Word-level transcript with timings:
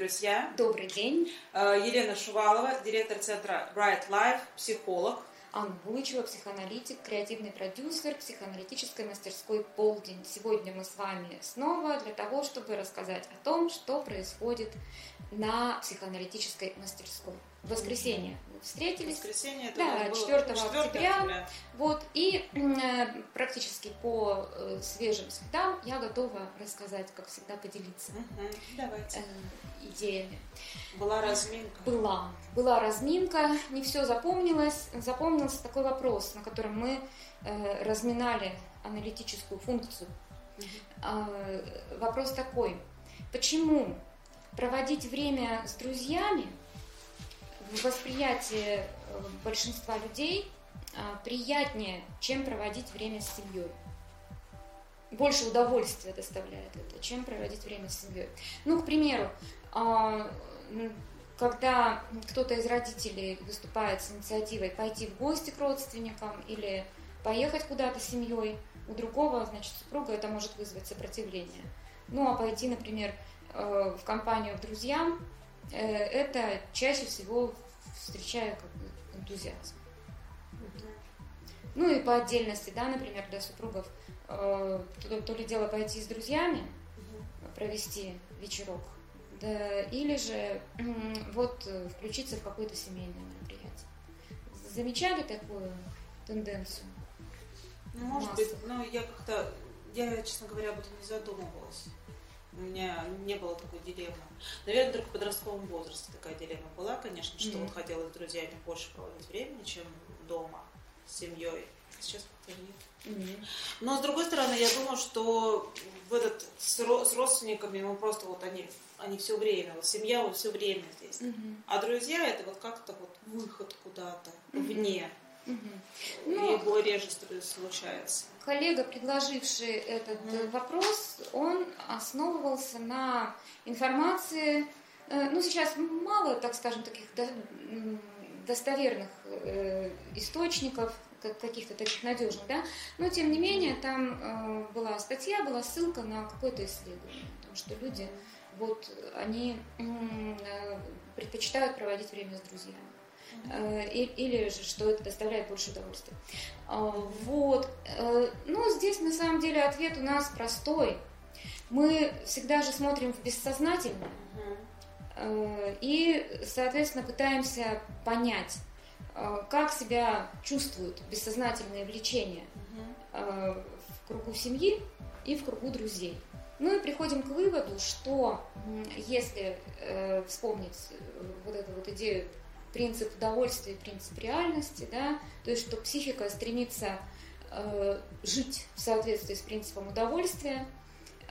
друзья! 0.00 0.50
Добрый 0.56 0.86
день! 0.86 1.30
Э, 1.52 1.78
Елена 1.78 2.16
Шувалова, 2.16 2.80
директор 2.82 3.18
центра 3.18 3.70
Bright 3.74 4.08
Life, 4.08 4.40
психолог. 4.56 5.20
Анна 5.52 5.76
Булычева, 5.84 6.22
психоаналитик, 6.22 7.02
креативный 7.02 7.50
продюсер 7.50 8.14
психоаналитической 8.14 9.04
мастерской 9.04 9.62
«Полдень». 9.76 10.24
Сегодня 10.24 10.72
мы 10.72 10.86
с 10.86 10.96
вами 10.96 11.36
снова 11.42 12.00
для 12.00 12.14
того, 12.14 12.44
чтобы 12.44 12.76
рассказать 12.76 13.26
о 13.26 13.44
том, 13.44 13.68
что 13.68 14.00
происходит 14.00 14.72
на 15.32 15.78
психоаналитической 15.80 16.72
мастерской. 16.78 17.34
Воскресенье 17.70 18.38
встретились. 18.62 19.16
Воскресенье, 19.16 19.68
это 19.70 19.78
да, 19.78 20.04
было 20.04 20.14
4, 20.14 20.40
4 20.40 20.80
октября. 20.80 21.14
октября. 21.14 21.48
Вот, 21.78 22.04
и 22.14 22.48
э, 22.52 23.06
практически 23.32 23.92
по 24.02 24.48
э, 24.52 24.80
свежим 24.82 25.30
следам 25.30 25.78
я 25.84 25.98
готова 25.98 26.40
рассказать, 26.60 27.06
как 27.14 27.26
всегда, 27.28 27.56
поделиться 27.56 28.12
Мгм, 28.12 28.50
Давайте. 28.76 29.20
э, 29.20 29.86
идеями. 29.88 30.38
Была 30.96 31.20
разминка. 31.22 31.80
Была. 31.86 32.32
Была 32.54 32.80
разминка, 32.80 33.56
не 33.70 33.82
все 33.82 34.04
запомнилось. 34.04 34.88
Запомнился 34.94 35.62
такой 35.62 35.82
вопрос, 35.82 36.34
на 36.34 36.42
котором 36.42 36.78
мы 36.78 37.00
э, 37.44 37.82
разминали 37.84 38.52
аналитическую 38.84 39.58
функцию. 39.58 40.08
Мгм. 40.58 40.68
А, 41.02 41.28
вопрос 41.98 42.32
такой. 42.32 42.76
Почему 43.32 43.96
проводить 44.56 45.04
время 45.06 45.62
с 45.66 45.74
друзьями 45.74 46.46
в 47.70 47.84
восприятии 47.84 48.78
э, 48.78 48.84
большинства 49.44 49.96
людей 49.98 50.50
а, 50.96 51.16
приятнее, 51.24 52.02
чем 52.20 52.44
проводить 52.44 52.92
время 52.92 53.20
с 53.20 53.36
семьей? 53.36 53.70
Больше 55.12 55.46
удовольствия 55.46 56.12
доставляет 56.12 56.74
это, 56.74 57.00
чем 57.00 57.24
проводить 57.24 57.64
время 57.64 57.88
с 57.88 58.00
семьей. 58.00 58.28
Ну, 58.64 58.80
к 58.80 58.86
примеру, 58.86 59.28
а, 59.72 60.30
когда 61.38 62.02
кто-то 62.28 62.54
из 62.54 62.66
родителей 62.66 63.38
выступает 63.46 64.02
с 64.02 64.12
инициативой 64.12 64.70
пойти 64.70 65.06
в 65.06 65.16
гости 65.16 65.50
к 65.50 65.58
родственникам 65.58 66.40
или 66.46 66.84
поехать 67.24 67.64
куда-то 67.64 67.98
с 67.98 68.04
семьей, 68.04 68.56
у 68.88 68.94
другого, 68.94 69.46
значит, 69.46 69.72
супруга 69.78 70.12
это 70.12 70.28
может 70.28 70.56
вызвать 70.56 70.86
сопротивление. 70.86 71.62
Ну, 72.08 72.28
а 72.28 72.34
пойти, 72.34 72.68
например, 72.68 73.14
э, 73.54 73.96
в 73.98 74.04
компанию 74.04 74.56
к 74.56 74.60
друзьям, 74.60 75.24
это 75.76 76.60
чаще 76.72 77.06
всего 77.06 77.54
встречаю 77.96 78.56
как 78.56 78.70
бы 78.72 78.88
энтузиазм. 79.18 79.74
Ну 81.74 81.88
и 81.88 82.00
по 82.02 82.16
отдельности, 82.16 82.72
да, 82.74 82.88
например, 82.88 83.24
для 83.30 83.40
супругов, 83.40 83.86
э, 84.28 84.84
то, 85.08 85.22
то 85.22 85.34
ли 85.34 85.44
дело 85.44 85.68
пойти 85.68 86.00
с 86.00 86.06
друзьями, 86.06 86.66
провести 87.54 88.18
вечерок, 88.40 88.80
да, 89.40 89.82
или 89.82 90.16
же 90.16 90.60
м, 90.78 91.32
вот 91.32 91.64
э, 91.66 91.88
включиться 91.88 92.36
в 92.36 92.42
какое-то 92.42 92.74
семейное 92.74 93.22
мероприятие. 93.22 93.86
Замечали 94.74 95.22
такую 95.22 95.72
тенденцию? 96.26 96.86
Ну, 97.94 98.04
может 98.06 98.34
быть, 98.34 98.48
ну, 98.66 98.84
я 98.90 99.02
как-то, 99.02 99.52
я, 99.94 100.22
честно 100.22 100.48
говоря, 100.48 100.70
об 100.70 100.78
этом 100.80 100.92
не 101.00 101.06
задумывалась. 101.06 101.86
У 102.52 102.60
меня 102.60 103.04
не 103.24 103.36
было 103.36 103.54
такой 103.54 103.78
дилеммы. 103.80 104.16
Наверное, 104.66 104.92
только 104.92 105.08
в 105.08 105.12
подростковом 105.12 105.66
возрасте 105.66 106.10
такая 106.12 106.34
дилемма 106.34 106.68
была, 106.76 106.96
конечно, 106.96 107.38
что 107.38 107.50
Мгм. 107.58 107.66
вот 107.66 107.74
хотелось 107.74 108.10
с 108.10 108.16
друзьями 108.16 108.54
больше 108.66 108.90
проводить 108.94 109.28
времени, 109.28 109.62
чем 109.62 109.84
дома 110.26 110.64
с 111.06 111.16
семьей. 111.18 111.66
Сейчас 112.00 112.24
как-то 112.46 112.60
нет. 112.62 113.38
Но 113.80 113.96
с 113.98 114.00
другой 114.00 114.24
стороны, 114.24 114.54
я 114.54 114.68
думаю, 114.74 114.96
что 114.96 115.72
в 116.08 116.14
этот 116.14 116.44
с, 116.58 116.80
ро- 116.80 117.04
с 117.04 117.14
родственниками 117.14 117.82
мы 117.82 117.94
просто 117.96 118.26
вот 118.26 118.42
они, 118.42 118.68
они 118.98 119.16
все 119.18 119.36
время, 119.36 119.74
вот 119.74 119.86
семья 119.86 120.22
вот 120.22 120.36
все 120.36 120.50
время 120.50 120.84
здесь. 120.98 121.20
Мгм. 121.20 121.62
А 121.66 121.78
друзья 121.80 122.26
это 122.26 122.42
вот 122.44 122.58
как-то 122.58 122.94
вот 122.94 123.16
выход 123.26 123.76
куда-то 123.84 124.30
Мгм. 124.52 124.64
вне. 124.66 125.10
И 126.26 126.30
Ну, 126.30 126.52
его 126.52 126.78
реже 126.78 127.08
случается. 127.42 128.24
коллега, 128.44 128.84
предложивший 128.84 129.72
этот 129.72 130.24
Мгм. 130.24 130.50
вопрос, 130.50 131.20
он 131.32 131.66
основывался 131.88 132.78
на 132.78 133.34
информации, 133.64 134.66
э, 135.08 135.30
ну, 135.30 135.42
сейчас 135.42 135.74
мало, 135.76 136.34
так 136.36 136.54
скажем, 136.54 136.82
таких 136.82 137.06
достоверных 138.46 139.08
э, 139.26 139.90
источников, 140.16 140.94
как- 141.22 141.38
каких-то 141.38 141.74
таких 141.74 142.02
надежных, 142.02 142.46
да, 142.48 142.64
но 142.98 143.08
тем 143.10 143.30
не 143.30 143.38
менее 143.38 143.74
там 143.76 144.66
была 144.72 144.98
статья, 144.98 145.44
была 145.44 145.62
ссылка 145.62 146.02
на 146.02 146.24
какое-то 146.28 146.64
исследование, 146.64 147.24
о 147.42 147.46
том, 147.46 147.54
что 147.56 147.74
люди, 147.76 148.08
вот, 148.58 148.90
они 149.14 149.58
предпочитают 151.16 151.76
проводить 151.76 152.10
время 152.12 152.36
с 152.38 152.40
друзьями. 152.48 152.78
Э, 153.52 153.88
или 153.88 154.48
же 154.48 154.62
что 154.62 154.90
это 154.90 155.02
доставляет 155.02 155.48
больше 155.48 155.70
удовольствия. 155.70 156.14
А, 156.68 156.90
Вот. 157.24 157.68
Ну, 158.46 158.70
здесь 158.76 159.00
на 159.00 159.12
самом 159.12 159.40
деле 159.40 159.62
ответ 159.62 159.98
у 159.98 160.02
нас 160.02 160.30
простой. 160.36 160.96
Мы 161.68 162.12
всегда 162.24 162.62
же 162.62 162.72
смотрим 162.72 163.12
в 163.12 163.22
бессознательное 163.22 164.10
э, 165.16 165.76
и, 165.80 166.40
соответственно, 166.44 167.04
пытаемся 167.04 167.80
понять, 168.04 168.56
как 169.50 169.72
себя 169.72 170.30
чувствуют 170.44 171.02
бессознательные 171.10 171.84
влечения 171.84 172.44
в 173.12 173.64
кругу 174.06 174.32
семьи 174.34 174.80
и 175.24 175.36
в 175.36 175.44
кругу 175.44 175.70
друзей. 175.70 176.16
Ну 176.60 176.76
и 176.76 176.78
приходим 176.78 177.22
к 177.22 177.26
выводу, 177.26 177.78
что 177.78 178.40
если 179.08 179.58
э, 179.80 180.22
вспомнить 180.28 180.76
вот 181.46 181.54
эту 181.54 181.72
вот 181.72 181.88
идею 181.88 182.28
принцип 182.72 183.14
удовольствия 183.16 183.74
принцип 183.74 184.18
реальности, 184.18 184.88
да, 184.90 185.18
то 185.44 185.50
есть 185.50 185.66
что 185.66 185.76
психика 185.76 186.28
стремится 186.30 186.98
э, 187.50 188.00
жить 188.22 188.66
в 188.74 188.80
соответствии 188.80 189.34
с 189.34 189.40
принципом 189.40 189.88
удовольствия, 189.88 190.66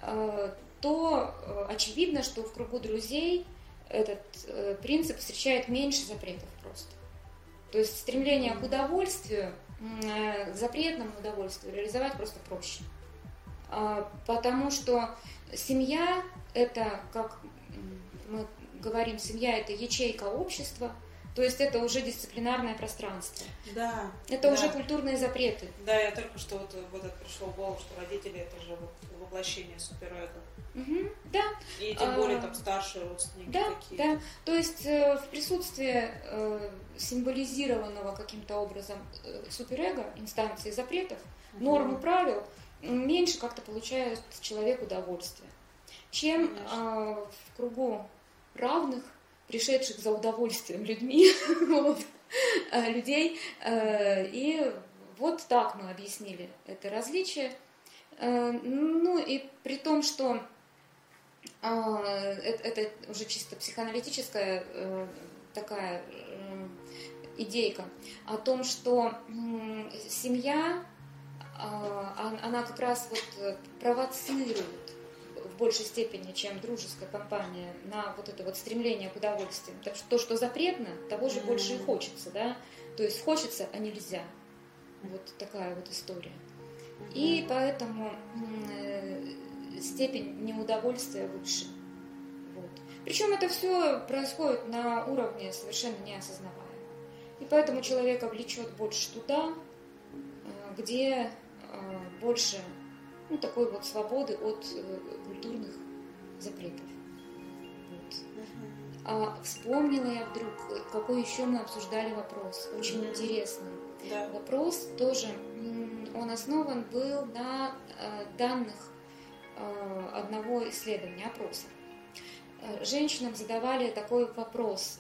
э, 0.02 0.54
то 0.82 1.34
э, 1.42 1.66
очевидно, 1.70 2.24
что 2.24 2.44
в 2.44 2.54
кругу 2.54 2.80
друзей 2.80 3.46
этот 3.90 4.22
э, 4.48 4.76
принцип 4.82 5.18
встречает 5.18 5.68
меньше 5.68 6.06
запретов 6.06 6.50
просто. 6.62 6.94
То 7.72 7.78
есть 7.80 7.98
стремление 7.98 8.56
к 8.56 8.64
удовольствию, 8.64 9.54
м, 9.80 10.00
э, 10.02 10.52
к 10.52 10.56
запретному 10.56 11.12
удовольствию 11.20 11.74
реализовать 11.76 12.14
просто 12.14 12.40
проще. 12.48 12.84
А, 13.70 14.10
Потому 14.26 14.72
что 14.72 15.16
семья 15.54 16.24
это, 16.54 17.02
как 17.14 17.40
мы 18.30 18.48
говорим, 18.82 19.20
семья 19.20 19.58
это 19.58 19.74
ячейка 19.74 20.24
общества, 20.24 20.92
то 21.36 21.44
есть 21.44 21.62
это 21.62 21.80
уже 21.80 22.02
дисциплинарное 22.02 22.76
пространство. 22.76 23.46
Да. 23.74 24.12
Это 24.28 24.50
да. 24.50 24.54
уже 24.54 24.70
культурные 24.70 25.18
запреты. 25.18 25.68
Да, 25.86 25.96
я 25.98 26.12
только 26.12 26.38
что 26.40 26.58
вот, 26.58 26.76
вот 26.92 27.04
это 27.04 27.16
пришло 27.18 27.48
в 27.48 27.56
голову, 27.56 27.80
что 27.80 28.00
родители 28.00 28.40
это 28.40 28.60
же 28.66 28.78
воплощение 29.20 29.80
суперэго. 29.80 30.30
Мгм, 30.76 31.10
Да, 31.26 31.44
И 31.80 31.96
тем 31.96 32.10
А, 32.12 32.16
более 32.16 32.40
там 32.40 32.54
старшие 32.54 33.04
родственники 33.08 33.50
Да, 33.50 33.72
какие-то. 33.74 34.04
да. 34.16 34.22
То 34.46 34.54
есть 34.56 34.86
э, 34.86 35.18
в 35.18 35.28
присутствии 35.30 36.10
э, 36.24 36.70
символизированного 36.98 38.16
каким-то 38.16 38.58
образом 38.58 38.98
э, 39.24 39.44
суперэго, 39.50 40.06
инстанции 40.18 40.72
запретов, 40.72 41.18
Мгм. 41.54 41.64
норм 41.66 41.98
и 41.98 42.02
правил, 42.02 42.44
меньше 42.82 43.40
как-то 43.40 43.62
получает 43.62 44.22
человек 44.42 44.82
удовольствие, 44.82 45.50
чем 46.12 46.56
э, 46.56 46.66
в 46.72 47.58
кругу 47.58 48.06
равных, 48.56 49.04
пришедших 49.50 50.00
за 50.00 50.12
удовольствием 50.12 50.86
людьми, 50.86 51.28
вот, 51.68 52.00
э, 52.72 52.92
людей. 52.92 53.40
э, 53.62 54.28
И 54.32 54.72
вот 55.18 55.44
так 55.48 55.76
мы 55.76 55.90
объяснили 55.92 56.50
это 56.68 56.90
различие. 56.90 57.52
Э, 58.20 58.52
Ну 58.64 59.18
и 59.20 59.44
при 59.64 59.78
том, 59.78 60.04
что 60.04 60.40
это, 61.62 62.90
уже 63.10 63.26
чисто 63.26 63.56
психоаналитическая 63.56 64.64
такая 65.54 66.04
идейка 67.38 67.86
о 68.28 68.38
том, 68.38 68.64
что 68.64 69.14
семья, 70.08 70.84
он- 72.22 72.40
она 72.44 72.64
как 72.64 72.80
раз 72.80 73.10
вот 73.10 73.58
провоцирует 73.80 74.66
большей 75.60 75.86
степени, 75.86 76.32
чем 76.32 76.60
дружеская 76.60 77.08
компания, 77.10 77.74
на 77.86 78.14
вот 78.18 78.30
это 78.30 78.44
вот 78.44 78.58
стремление 78.58 79.10
к 79.10 79.16
удовольствию. 79.16 79.78
Так 79.84 79.96
что 79.96 80.10
то, 80.10 80.18
что 80.18 80.38
запретно, 80.38 80.88
того 81.10 81.30
же 81.30 81.42
больше 81.42 81.76
и 81.76 81.78
хочется, 81.78 82.32
да? 82.32 82.58
То 82.98 83.04
есть 83.04 83.24
хочется, 83.24 83.68
а 83.74 83.78
нельзя. 83.78 84.24
Вот 85.04 85.22
такая 85.38 85.76
вот 85.76 85.88
история. 85.90 86.32
И 87.14 87.46
поэтому 87.48 88.12
э, 88.74 89.34
степень 89.80 90.44
неудовольствия 90.44 91.28
выше. 91.28 91.66
Вот. 92.56 92.70
Причем 93.06 93.32
это 93.34 93.48
все 93.48 94.00
происходит 94.08 94.68
на 94.68 95.06
уровне 95.06 95.54
совершенно 95.54 95.98
неосознаваемо. 96.06 96.60
И 97.40 97.46
поэтому 97.46 97.82
человека 97.82 98.28
влечет 98.28 98.70
больше 98.72 99.12
туда, 99.14 99.54
э, 100.14 100.74
где 100.78 101.32
э, 101.72 102.00
больше 102.22 102.58
ну, 103.30 103.38
такой 103.38 103.70
вот 103.72 103.86
свободы 103.86 104.36
от 104.36 104.66
э, 104.76 105.00
культурных 105.28 105.72
запретов. 106.40 106.86
Вот. 107.92 108.16
А, 109.06 109.38
вспомнила 109.44 110.12
я 110.12 110.26
вдруг, 110.26 110.54
какой 110.92 111.22
еще 111.22 111.46
мы 111.46 111.60
обсуждали 111.60 112.14
вопрос, 112.14 112.70
очень 112.78 113.06
интересный. 113.06 113.72
Да. 114.10 114.30
Вопрос 114.30 114.88
тоже, 114.98 115.28
он 116.16 116.30
основан 116.32 116.84
был 116.84 117.26
на 117.26 117.76
э, 118.00 118.26
данных 118.38 118.76
э, 119.58 120.10
одного 120.14 120.68
исследования, 120.70 121.26
опроса. 121.26 121.68
Женщинам 122.82 123.36
задавали 123.36 123.90
такой 123.90 124.30
вопрос. 124.34 125.00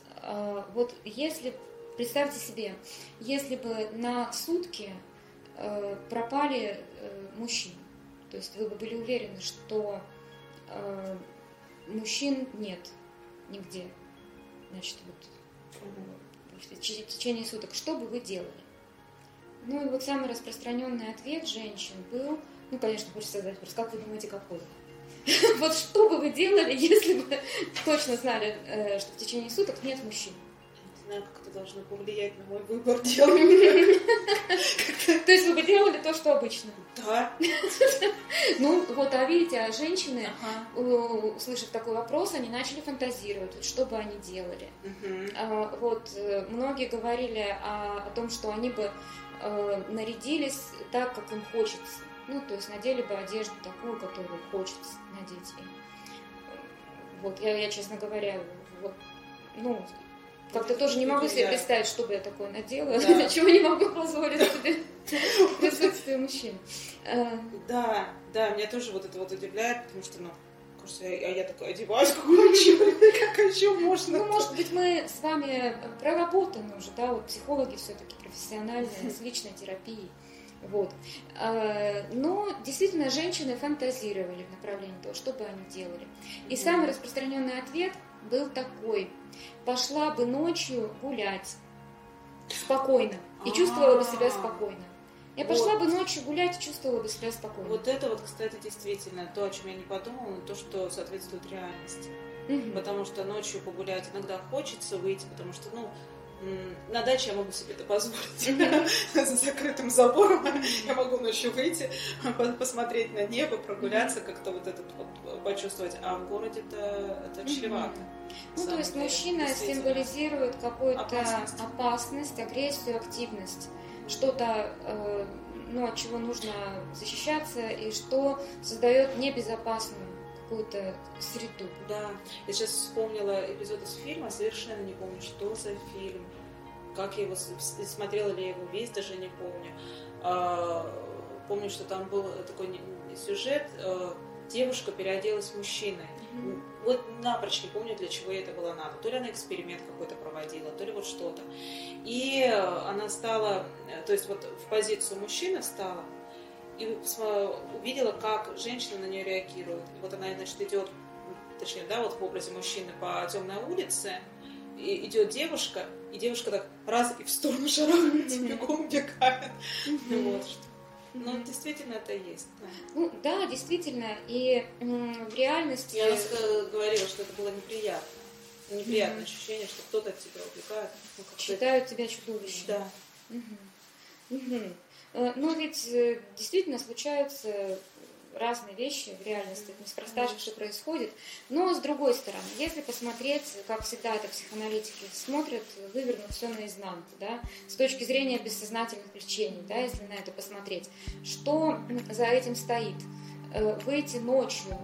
Вот 0.73 0.95
если, 1.03 1.53
представьте 1.97 2.39
себе, 2.39 2.73
если 3.19 3.57
бы 3.57 3.89
на 3.91 4.31
сутки 4.31 4.91
пропали 6.09 6.79
мужчины, 7.35 7.75
то 8.29 8.37
есть 8.37 8.55
вы 8.57 8.69
бы 8.69 8.75
были 8.75 8.95
уверены, 8.95 9.39
что 9.41 10.01
мужчин 11.87 12.47
нет 12.53 12.79
нигде, 13.49 13.87
значит, 14.71 14.97
вот 15.05 15.15
в 16.61 17.07
течение 17.07 17.45
суток, 17.45 17.73
что 17.73 17.97
бы 17.97 18.05
вы 18.07 18.19
делали? 18.19 18.51
Ну 19.65 19.85
и 19.85 19.89
вот 19.89 20.03
самый 20.03 20.29
распространенный 20.29 21.11
ответ 21.11 21.47
женщин 21.47 21.95
был, 22.11 22.39
ну, 22.71 22.79
конечно, 22.79 23.11
хочется 23.11 23.37
задать 23.37 23.55
вопрос, 23.55 23.73
как 23.73 23.93
вы 23.93 23.99
думаете, 23.99 24.27
какой? 24.27 24.61
Вот 25.57 25.73
что 25.73 26.09
бы 26.09 26.17
вы 26.19 26.31
делали, 26.31 26.75
если 26.77 27.21
бы 27.21 27.39
точно 27.85 28.15
знали, 28.15 28.57
э, 28.67 28.99
что 28.99 29.11
в 29.11 29.17
течение 29.17 29.49
суток 29.49 29.83
нет 29.83 30.03
мужчин? 30.03 30.33
Знаю, 31.09 31.23
как 31.23 31.41
это 31.41 31.51
должно 31.51 31.81
повлиять 31.81 32.37
на 32.37 32.45
мой 32.45 32.61
выбор 32.65 32.99
делать. 33.01 34.03
То 35.25 35.31
есть 35.31 35.47
вы 35.47 35.55
бы 35.55 35.63
делали 35.63 35.97
то, 35.97 36.13
что 36.13 36.37
обычно? 36.37 36.69
Да. 36.97 37.33
Ну, 38.59 38.85
вот, 38.93 39.13
а 39.13 39.25
видите, 39.25 39.59
а 39.59 39.71
женщины, 39.71 40.29
услышав 40.75 41.69
такой 41.69 41.95
вопрос, 41.95 42.35
они 42.35 42.49
начали 42.49 42.81
фантазировать, 42.81 43.63
что 43.63 43.85
бы 43.85 43.97
они 43.97 44.17
делали. 44.19 44.69
А, 45.35 45.75
вот, 45.81 46.11
э, 46.15 46.45
многие 46.49 46.87
говорили 46.87 47.57
о 47.63 48.09
том, 48.15 48.29
что 48.29 48.51
они 48.51 48.69
бы 48.69 48.91
э, 49.41 49.83
нарядились 49.89 50.61
так, 50.91 51.15
как 51.15 51.31
им 51.31 51.43
хочется. 51.51 52.03
Ну, 52.27 52.41
то 52.41 52.53
есть 52.53 52.69
надели 52.69 53.01
бы 53.01 53.15
одежду 53.15 53.53
такую, 53.63 53.99
которую 53.99 54.39
хочется 54.51 54.93
надеть 55.19 55.49
им. 55.57 55.65
Вот, 57.21 57.39
я, 57.39 57.57
я 57.57 57.69
честно 57.69 57.97
говоря, 57.97 58.39
вот, 58.81 58.93
ну, 59.57 59.85
как-то 60.51 60.75
тоже 60.75 60.97
не 60.97 61.05
могу 61.05 61.27
себе 61.27 61.47
представить, 61.47 61.85
что 61.85 62.03
бы 62.03 62.13
я 62.13 62.19
такое 62.19 62.49
надела, 62.49 62.99
да. 62.99 63.29
чего 63.29 63.49
не 63.49 63.59
могу 63.59 63.89
позволить 63.89 64.41
себе 64.41 64.77
присутствие 65.59 66.17
мужчин. 66.17 66.57
Э, 67.05 67.37
да, 67.67 68.09
да, 68.33 68.49
меня 68.49 68.67
тоже 68.67 68.91
вот 68.91 69.05
это 69.05 69.17
вот 69.19 69.31
удивляет, 69.31 69.83
потому 69.85 70.03
что, 70.03 70.21
ну, 70.21 70.29
кажется, 70.79 71.05
а 71.05 71.07
я 71.07 71.43
такая 71.43 71.69
одеваюсь, 71.69 72.09
как 72.09 72.25
как 72.25 73.55
еще 73.55 73.73
можно. 73.73 74.19
Ну, 74.19 74.25
может 74.25 74.55
быть, 74.55 74.71
мы 74.71 75.05
с 75.07 75.21
вами 75.21 75.75
проработаны 75.99 76.75
уже, 76.77 76.89
да, 76.97 77.13
вот 77.13 77.27
психологи 77.27 77.75
все-таки 77.75 78.15
профессиональные, 78.15 79.09
с 79.09 79.21
личной 79.21 79.51
терапией. 79.51 80.09
Вот. 80.63 80.93
А, 81.39 82.05
но 82.11 82.49
действительно 82.65 83.09
женщины 83.09 83.55
фантазировали 83.55 84.43
в 84.43 84.51
направлении 84.51 85.01
того, 85.01 85.13
что 85.13 85.31
бы 85.31 85.45
они 85.45 85.63
делали. 85.69 86.07
И 86.49 86.55
самый 86.57 86.87
распространенный 86.87 87.59
ответ 87.59 87.93
был 88.29 88.49
такой. 88.49 89.09
Пошла 89.65 90.11
бы 90.11 90.25
ночью 90.25 90.89
гулять 91.01 91.55
спокойно 92.47 93.15
и 93.45 93.51
чувствовала 93.51 93.97
бы 93.97 94.03
себя 94.03 94.27
а. 94.27 94.31
спокойно. 94.31 94.83
Я 95.35 95.45
пошла 95.45 95.77
вот. 95.77 95.83
бы 95.83 95.93
ночью 95.93 96.23
гулять 96.23 96.57
и 96.57 96.61
чувствовала 96.61 97.01
бы 97.01 97.07
себя 97.07 97.31
спокойно. 97.31 97.69
Вот 97.69 97.87
это 97.87 98.09
вот, 98.09 98.21
кстати, 98.21 98.57
действительно 98.61 99.31
то, 99.33 99.45
о 99.45 99.49
чем 99.49 99.67
я 99.67 99.75
не 99.75 99.83
подумала, 99.83 100.41
то, 100.41 100.53
что 100.53 100.89
соответствует 100.89 101.49
реальности. 101.49 102.09
Угу. 102.49 102.71
Потому 102.73 103.05
что 103.05 103.23
ночью 103.23 103.61
погулять 103.61 104.09
иногда 104.13 104.37
хочется 104.51 104.97
выйти, 104.97 105.25
потому 105.31 105.53
что, 105.53 105.69
ну, 105.73 105.89
на 106.89 107.03
даче 107.03 107.31
я 107.31 107.35
могу 107.35 107.51
себе 107.51 107.73
это 107.73 107.83
позволить. 107.83 108.91
За 109.13 109.25
закрытым 109.25 109.89
забором 109.89 110.45
я 110.85 110.93
могу 110.93 111.17
ночью 111.17 111.51
выйти, 111.51 111.89
посмотреть 112.59 113.13
на 113.13 113.27
небо, 113.27 113.57
прогуляться, 113.57 114.21
как-то 114.21 114.51
вот 114.51 114.67
этот 114.67 114.85
вот 114.97 115.43
почувствовать. 115.43 115.97
А 116.01 116.15
в 116.17 116.27
городе 116.29 116.61
это, 116.67 117.29
это 117.31 117.49
чревато. 117.49 117.99
Ну, 118.55 118.65
то 118.65 118.77
есть 118.77 118.95
мужчина 118.95 119.47
символизирует 119.47 120.55
какую-то 120.57 121.01
опасность. 121.01 121.59
опасность, 121.59 122.39
агрессию, 122.39 122.97
активность. 122.97 123.69
Что-то, 124.07 124.73
э, 124.85 125.25
ну, 125.71 125.87
от 125.87 125.95
чего 125.95 126.17
нужно 126.17 126.51
защищаться 126.93 127.67
и 127.67 127.91
что 127.91 128.39
создает 128.61 129.17
небезопасную 129.17 130.18
какую-то 130.49 130.95
среду. 131.19 131.69
Да, 131.87 132.09
я 132.47 132.53
сейчас 132.53 132.69
вспомнила 132.69 133.53
эпизод 133.53 133.81
из 133.83 133.93
фильма, 133.95 134.31
совершенно 134.31 134.81
не 134.81 134.93
помню, 134.93 135.21
что 135.21 135.53
за 135.53 135.75
фильм, 135.93 136.25
как 136.95 137.17
я 137.17 137.25
его 137.25 137.35
смотрела 137.35 138.29
ли 138.29 138.43
я 138.43 138.49
его 138.49 138.65
весь, 138.71 138.89
даже 138.89 139.15
не 139.17 139.29
помню. 139.29 139.71
А, 140.23 140.91
помню, 141.47 141.69
что 141.69 141.83
там 141.83 142.09
был 142.09 142.23
такой 142.47 142.79
сюжет, 143.15 143.69
а, 143.79 144.17
девушка 144.49 144.91
переоделась 144.91 145.53
мужчиной. 145.55 146.07
Mm-hmm. 146.33 146.61
Вот 146.85 147.03
напрочь 147.21 147.63
не 147.63 147.69
помню, 147.69 147.95
для 147.95 148.07
чего 148.07 148.31
ей 148.31 148.41
это 148.41 148.51
было 148.51 148.73
надо. 148.73 148.95
То 149.01 149.09
ли 149.09 149.17
она 149.17 149.29
эксперимент 149.29 149.83
какой-то 149.83 150.15
проводила, 150.15 150.71
то 150.71 150.83
ли 150.83 150.91
вот 150.91 151.05
что-то. 151.05 151.41
И 152.05 152.43
она 152.43 153.09
стала, 153.09 153.65
то 154.05 154.13
есть 154.13 154.27
вот 154.27 154.43
в 154.43 154.69
позицию 154.69 155.19
мужчины 155.19 155.61
стала, 155.61 156.03
и 156.79 156.97
увидела, 157.77 158.11
как 158.13 158.57
женщина 158.57 158.99
на 158.99 159.05
нее 159.05 159.23
реагирует. 159.23 159.83
И 159.97 160.01
вот 160.01 160.13
она, 160.13 160.33
значит, 160.35 160.61
идет, 160.61 160.89
точнее, 161.59 161.83
да, 161.87 162.01
вот 162.01 162.19
в 162.19 162.23
образе 162.23 162.51
мужчины 162.51 162.91
по 162.99 163.27
темной 163.31 163.57
улице, 163.67 164.19
и 164.77 165.05
идет 165.05 165.29
девушка, 165.29 165.85
и 166.13 166.17
девушка 166.17 166.51
так 166.51 166.67
раз 166.85 167.13
и 167.19 167.23
в 167.23 167.29
сторону 167.29 167.67
шарахается, 167.67 168.39
бегом 168.39 168.87
бегает. 168.87 169.51
Вот. 170.09 170.45
Ну, 171.13 171.43
действительно, 171.43 171.95
это 171.95 172.13
есть. 172.13 172.47
Да. 172.61 172.67
Ну, 172.95 173.11
да, 173.23 173.45
действительно. 173.47 174.15
И 174.27 174.65
в 174.79 175.33
реальности... 175.33 175.97
Я 175.97 176.15
говорила, 176.71 177.07
что 177.07 177.23
это 177.23 177.33
было 177.33 177.49
неприятно. 177.49 178.07
Неприятное 178.71 179.21
mm-hmm. 179.21 179.23
ощущение, 179.23 179.67
что 179.67 179.81
кто-то 179.89 180.09
от 180.11 180.19
тебя 180.19 180.41
убегает. 180.53 180.89
Ну, 181.17 181.23
Считают 181.37 181.87
тебя 181.87 182.07
чудовищем. 182.07 182.65
Да. 182.67 182.87
Угу. 183.31 184.37
Угу. 184.37 184.73
Э, 185.13 185.33
но 185.35 185.53
ведь 185.53 185.87
э, 185.87 186.19
действительно 186.37 186.79
случаются 186.79 187.77
разные 188.35 188.75
вещи 188.75 189.15
в 189.21 189.25
реальности, 189.25 189.73
неспроста 189.81 190.27
же 190.27 190.35
все 190.35 190.51
происходит. 190.51 191.11
Но 191.49 191.73
с 191.73 191.79
другой 191.79 192.13
стороны, 192.13 192.43
если 192.57 192.81
посмотреть, 192.81 193.43
как 193.67 193.83
всегда 193.83 194.15
это 194.15 194.27
психоаналитики 194.27 195.05
смотрят, 195.11 195.63
вывернув 195.93 196.29
все 196.29 196.47
наизнанку, 196.47 197.09
да, 197.19 197.41
с 197.67 197.75
точки 197.75 198.03
зрения 198.03 198.37
бессознательных 198.37 199.05
влечений, 199.13 199.61
да, 199.67 199.75
если 199.75 200.03
на 200.05 200.13
это 200.13 200.31
посмотреть, 200.31 200.89
что 201.23 201.79
за 202.09 202.25
этим 202.25 202.55
стоит? 202.55 202.95
Э, 203.53 203.77
выйти 203.85 204.17
ночью 204.17 204.77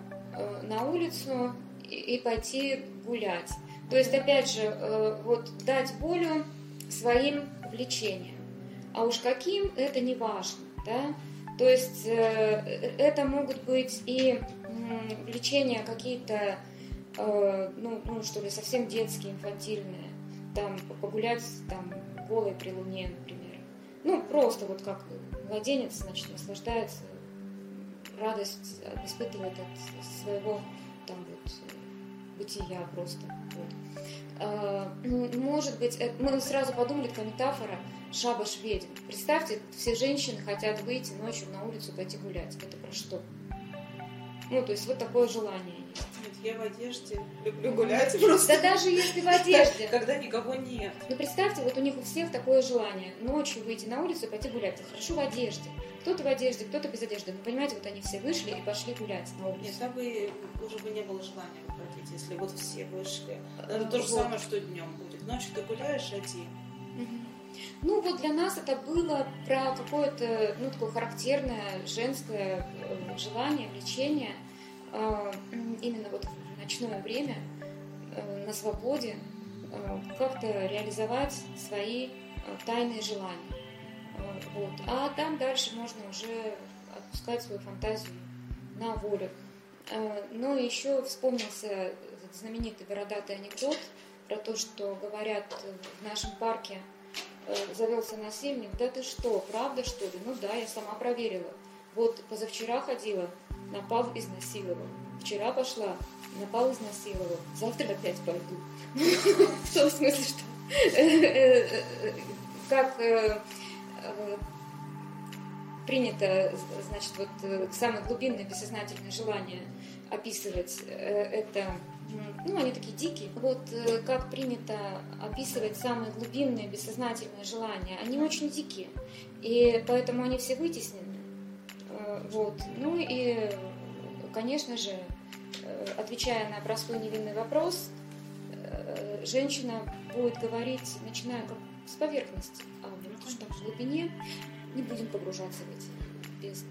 на 0.64 0.90
улицу 0.90 1.56
и 1.90 2.20
пойти 2.22 2.82
гулять. 3.06 3.50
То 3.90 3.96
есть, 3.96 4.14
опять 4.14 4.52
же, 4.52 5.18
вот 5.24 5.50
дать 5.64 5.92
волю 6.02 6.44
своим 6.90 7.50
влечениям. 7.72 8.35
А 8.96 9.04
уж 9.04 9.20
каким, 9.20 9.74
это 9.76 10.00
не 10.00 10.16
важно, 10.16 10.64
да? 10.86 11.14
То 11.58 11.68
есть 11.70 12.06
э, 12.06 12.94
это 12.98 13.26
могут 13.26 13.62
быть 13.64 14.02
и 14.06 14.40
э, 14.40 15.24
влечения 15.26 15.84
какие-то, 15.84 16.58
э, 17.18 17.72
ну, 17.76 18.02
ну, 18.06 18.24
что 18.24 18.40
ли, 18.40 18.50
совсем 18.50 18.88
детские, 18.88 19.34
инфантильные, 19.34 20.10
там, 20.56 20.78
погулять 21.02 21.44
там 21.70 21.94
голой 22.30 22.54
при 22.54 22.72
луне, 22.72 23.10
например. 23.20 23.60
Ну, 24.06 24.22
просто 24.24 24.66
вот 24.66 24.82
как 24.82 25.04
младенец, 25.50 25.96
значит, 25.96 26.32
наслаждается, 26.32 27.04
радость 28.20 28.82
испытывает 29.06 29.54
от 29.54 30.06
своего 30.24 30.62
там 31.06 31.18
вот 31.18 31.52
бытия 32.38 32.88
просто. 32.96 33.26
Вот. 33.56 34.04
А, 34.40 34.94
может 35.04 35.80
быть, 35.80 36.00
мы 36.20 36.40
сразу 36.42 36.74
подумали, 36.74 37.08
такая 37.08 37.26
метафора– 37.26 37.80
шабаш 38.16 38.60
ведьм. 38.64 38.88
Представьте, 39.08 39.60
все 39.76 39.96
женщины 39.96 40.42
хотят 40.42 40.82
выйти 40.82 41.14
ночью 41.14 41.48
на 41.50 41.64
улицу, 41.64 41.92
пойти 41.94 42.18
гулять. 42.18 42.56
Это 42.56 42.78
про 42.78 42.92
что? 42.92 43.22
Ну, 44.50 44.64
то 44.64 44.72
есть 44.72 44.86
вот 44.86 45.00
такое 45.00 45.28
желание 45.28 45.76
есть. 45.90 46.08
Я 46.44 46.54
в 46.54 46.62
одежде 46.62 47.20
люблю 47.44 47.74
гулять 47.74 48.20
просто. 48.22 48.56
Да 48.56 48.74
даже 48.74 48.90
если 48.90 49.22
в 49.22 49.28
одежде. 49.28 49.88
Когда 49.88 50.16
никого 50.18 50.54
нет. 50.54 50.94
Ну, 51.10 51.16
представьте, 51.16 51.64
вот 51.64 51.76
у 51.78 51.82
них 51.82 51.98
у 51.98 52.02
всех 52.02 52.32
такое 52.32 52.62
желание. 52.62 53.16
Ночью 53.22 53.64
выйти 53.64 53.88
на 53.88 54.04
улицу 54.04 54.28
и 54.28 54.30
пойти 54.30 54.50
гулять. 54.50 54.82
Хорошо 54.92 55.16
в 55.16 55.20
одежде. 55.20 55.70
Кто-то 56.02 56.22
в 56.22 56.28
одежде, 56.28 56.66
кто-то 56.66 56.88
без 56.88 57.02
одежды. 57.02 57.32
Вы 57.32 57.40
понимаете, 57.40 57.76
вот 57.76 57.88
они 57.88 58.02
все 58.02 58.20
вышли 58.20 58.52
и 58.52 58.62
пошли 58.62 58.94
гулять 58.94 59.28
на 59.40 59.50
улицу. 59.50 59.64
Нет, 59.64 59.80
там 59.80 59.92
бы 59.94 60.30
уже 60.64 60.78
бы 60.78 60.92
не 60.92 61.02
было 61.02 61.22
желания 61.24 61.64
выходить, 62.06 62.12
если 62.12 62.36
вот 62.36 62.52
все 62.52 62.86
вышли. 62.86 63.40
Это 63.58 63.86
то 63.86 64.02
же 64.02 64.08
самое, 64.08 64.40
что 64.40 64.60
днем 64.60 64.92
будет. 64.98 65.26
Ночью 65.28 65.54
ты 65.54 65.62
гуляешь 65.62 66.12
один. 66.14 66.48
Ну 67.82 68.02
вот 68.02 68.20
для 68.20 68.34
нас 68.34 68.58
это 68.58 68.76
было 68.76 69.26
про 69.46 69.76
какое-то, 69.76 70.56
ну, 70.60 70.70
такое 70.72 70.92
характерное 70.92 71.86
женское 71.86 72.68
э, 72.84 73.18
желание, 73.18 73.70
влечение, 73.70 74.34
э, 74.92 75.34
именно 75.82 76.10
вот 76.10 76.26
в 76.26 76.62
ночное 76.62 77.02
время, 77.02 77.36
на 78.46 78.54
свободе 78.54 79.18
как-то 80.18 80.48
реализовать 80.48 81.34
свои 81.58 82.10
тайные 82.66 83.02
желания. 83.02 83.52
Вот. 84.54 84.72
А 84.88 85.10
там 85.10 85.38
дальше 85.38 85.76
можно 85.76 86.00
уже 86.10 86.56
отпускать 86.96 87.42
свою 87.42 87.60
фантазию 87.60 88.14
на 88.80 88.94
волю. 88.96 89.30
Но 90.32 90.56
еще 90.56 91.04
вспомнился 91.04 91.92
знаменитый 92.34 92.86
бородатый 92.88 93.36
анекдот 93.36 93.78
про 94.28 94.38
то, 94.38 94.56
что 94.58 94.96
говорят 94.96 95.46
в 96.02 96.08
нашем 96.08 96.32
парке 96.40 96.80
завелся 97.74 98.18
насильник. 98.18 98.70
Да 98.78 98.88
ты 98.88 99.04
что, 99.04 99.46
правда 99.52 99.84
что 99.84 100.06
ли? 100.06 100.20
Ну 100.26 100.36
да, 100.42 100.54
я 100.54 100.68
сама 100.68 100.94
проверила. 100.94 101.52
Вот 101.96 102.22
позавчера 102.30 102.82
ходила, 102.82 103.30
напал, 103.72 104.12
изнасиловал. 104.16 104.88
Вчера 105.22 105.52
пошла, 105.52 105.96
напал, 106.40 106.72
изнасиловал. 106.72 107.38
Завтра 107.56 107.86
опять 107.92 108.18
пойду. 108.26 108.56
В 108.96 109.74
том 109.74 109.90
смысле, 109.90 110.24
что 110.24 110.44
как 112.70 112.98
принято, 115.86 116.52
значит, 116.90 117.14
вот 117.18 117.74
самое 117.74 118.04
глубинное 118.04 118.44
бессознательное 118.44 119.12
желание 119.12 119.62
описывать 120.10 120.82
это 120.88 121.76
ну, 122.46 122.58
они 122.58 122.72
такие 122.72 122.96
дикие. 122.96 123.30
Вот 123.36 123.60
как 124.06 124.30
принято 124.30 124.78
описывать 125.22 125.76
самые 125.78 126.12
глубинные 126.12 126.68
бессознательные 126.68 127.44
желания, 127.44 127.98
они 128.04 128.20
очень 128.20 128.50
дикие. 128.50 128.88
И 129.42 129.84
поэтому 129.88 130.24
они 130.24 130.38
все 130.38 130.56
вытеснены. 130.56 131.18
Вот. 132.32 132.62
Ну 132.78 132.98
и, 132.98 133.50
конечно 134.34 134.78
же, 134.78 134.92
отвечая 135.98 136.50
на 136.50 136.62
простой 136.62 137.00
невинный 137.00 137.34
вопрос, 137.34 137.90
женщина 139.24 139.82
будет 140.14 140.38
говорить, 140.40 140.98
начиная 141.06 141.42
как 141.42 141.58
с 141.88 141.96
поверхности, 141.96 142.64
а 142.84 142.88
вот 142.90 143.30
что 143.30 143.46
в 143.46 143.64
глубине 143.64 144.12
не 144.76 144.82
будем 144.84 145.08
погружаться 145.08 145.62
в 145.64 145.70
эти 145.78 146.46
бездны. 146.46 146.70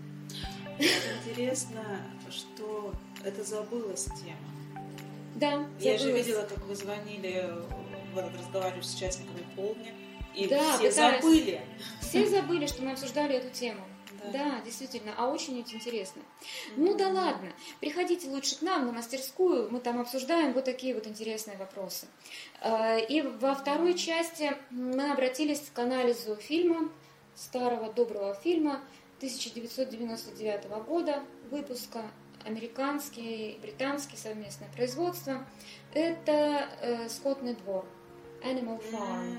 Интересно, 0.78 2.00
что 2.30 2.92
это 3.25 3.42
забылась 3.44 4.04
тема. 4.04 4.84
Да, 5.37 5.66
Я 5.80 5.99
же 5.99 6.12
видела, 6.12 6.42
как 6.42 6.58
вы 6.66 6.75
звонили, 6.76 7.50
в 8.12 8.18
этот 8.18 8.37
разговаривали 8.38 8.82
с 8.82 8.94
участниками 8.94 9.44
полдня, 9.56 9.92
и 10.34 10.46
да, 10.46 10.76
все 10.78 10.88
пытались. 10.90 11.23
забыли. 11.23 11.61
Все 12.00 12.26
забыли, 12.28 12.66
что 12.66 12.82
мы 12.82 12.92
обсуждали 12.92 13.34
эту 13.37 13.50
тему. 13.50 13.80
Да. 14.25 14.30
Да, 14.32 14.61
действительно, 14.64 15.12
а 15.18 15.28
очень 15.28 15.56
ведь 15.56 15.75
интересно. 15.75 16.23
Ну 16.76 16.96
да 16.96 17.08
ладно, 17.08 17.52
приходите 17.80 18.28
лучше 18.30 18.56
к 18.56 18.62
нам 18.62 18.87
на 18.87 18.92
мастерскую, 18.92 19.70
мы 19.70 19.80
там 19.80 20.00
обсуждаем 20.00 20.52
вот 20.54 20.64
такие 20.64 20.94
вот 20.94 21.06
интересные 21.06 21.58
вопросы. 21.58 22.06
Э, 22.62 23.04
И 23.06 23.20
во 23.20 23.54
второй 23.54 23.94
части 23.94 24.56
мы 24.70 25.11
обратились 25.12 25.62
к 25.75 25.78
анализу 25.78 26.37
фильма, 26.37 26.88
старого 27.34 27.92
доброго 27.92 28.34
фильма 28.34 28.80
1999 29.18 30.66
года 30.86 31.22
выпуска, 31.50 32.02
американский, 32.44 33.58
британский 33.62 34.16
совместное 34.16 34.68
производство. 34.74 35.44
Это 35.94 36.68
э, 36.80 37.08
«Скотный 37.08 37.54
двор», 37.54 37.84
Animal 38.42 38.82
Farm, 38.92 39.38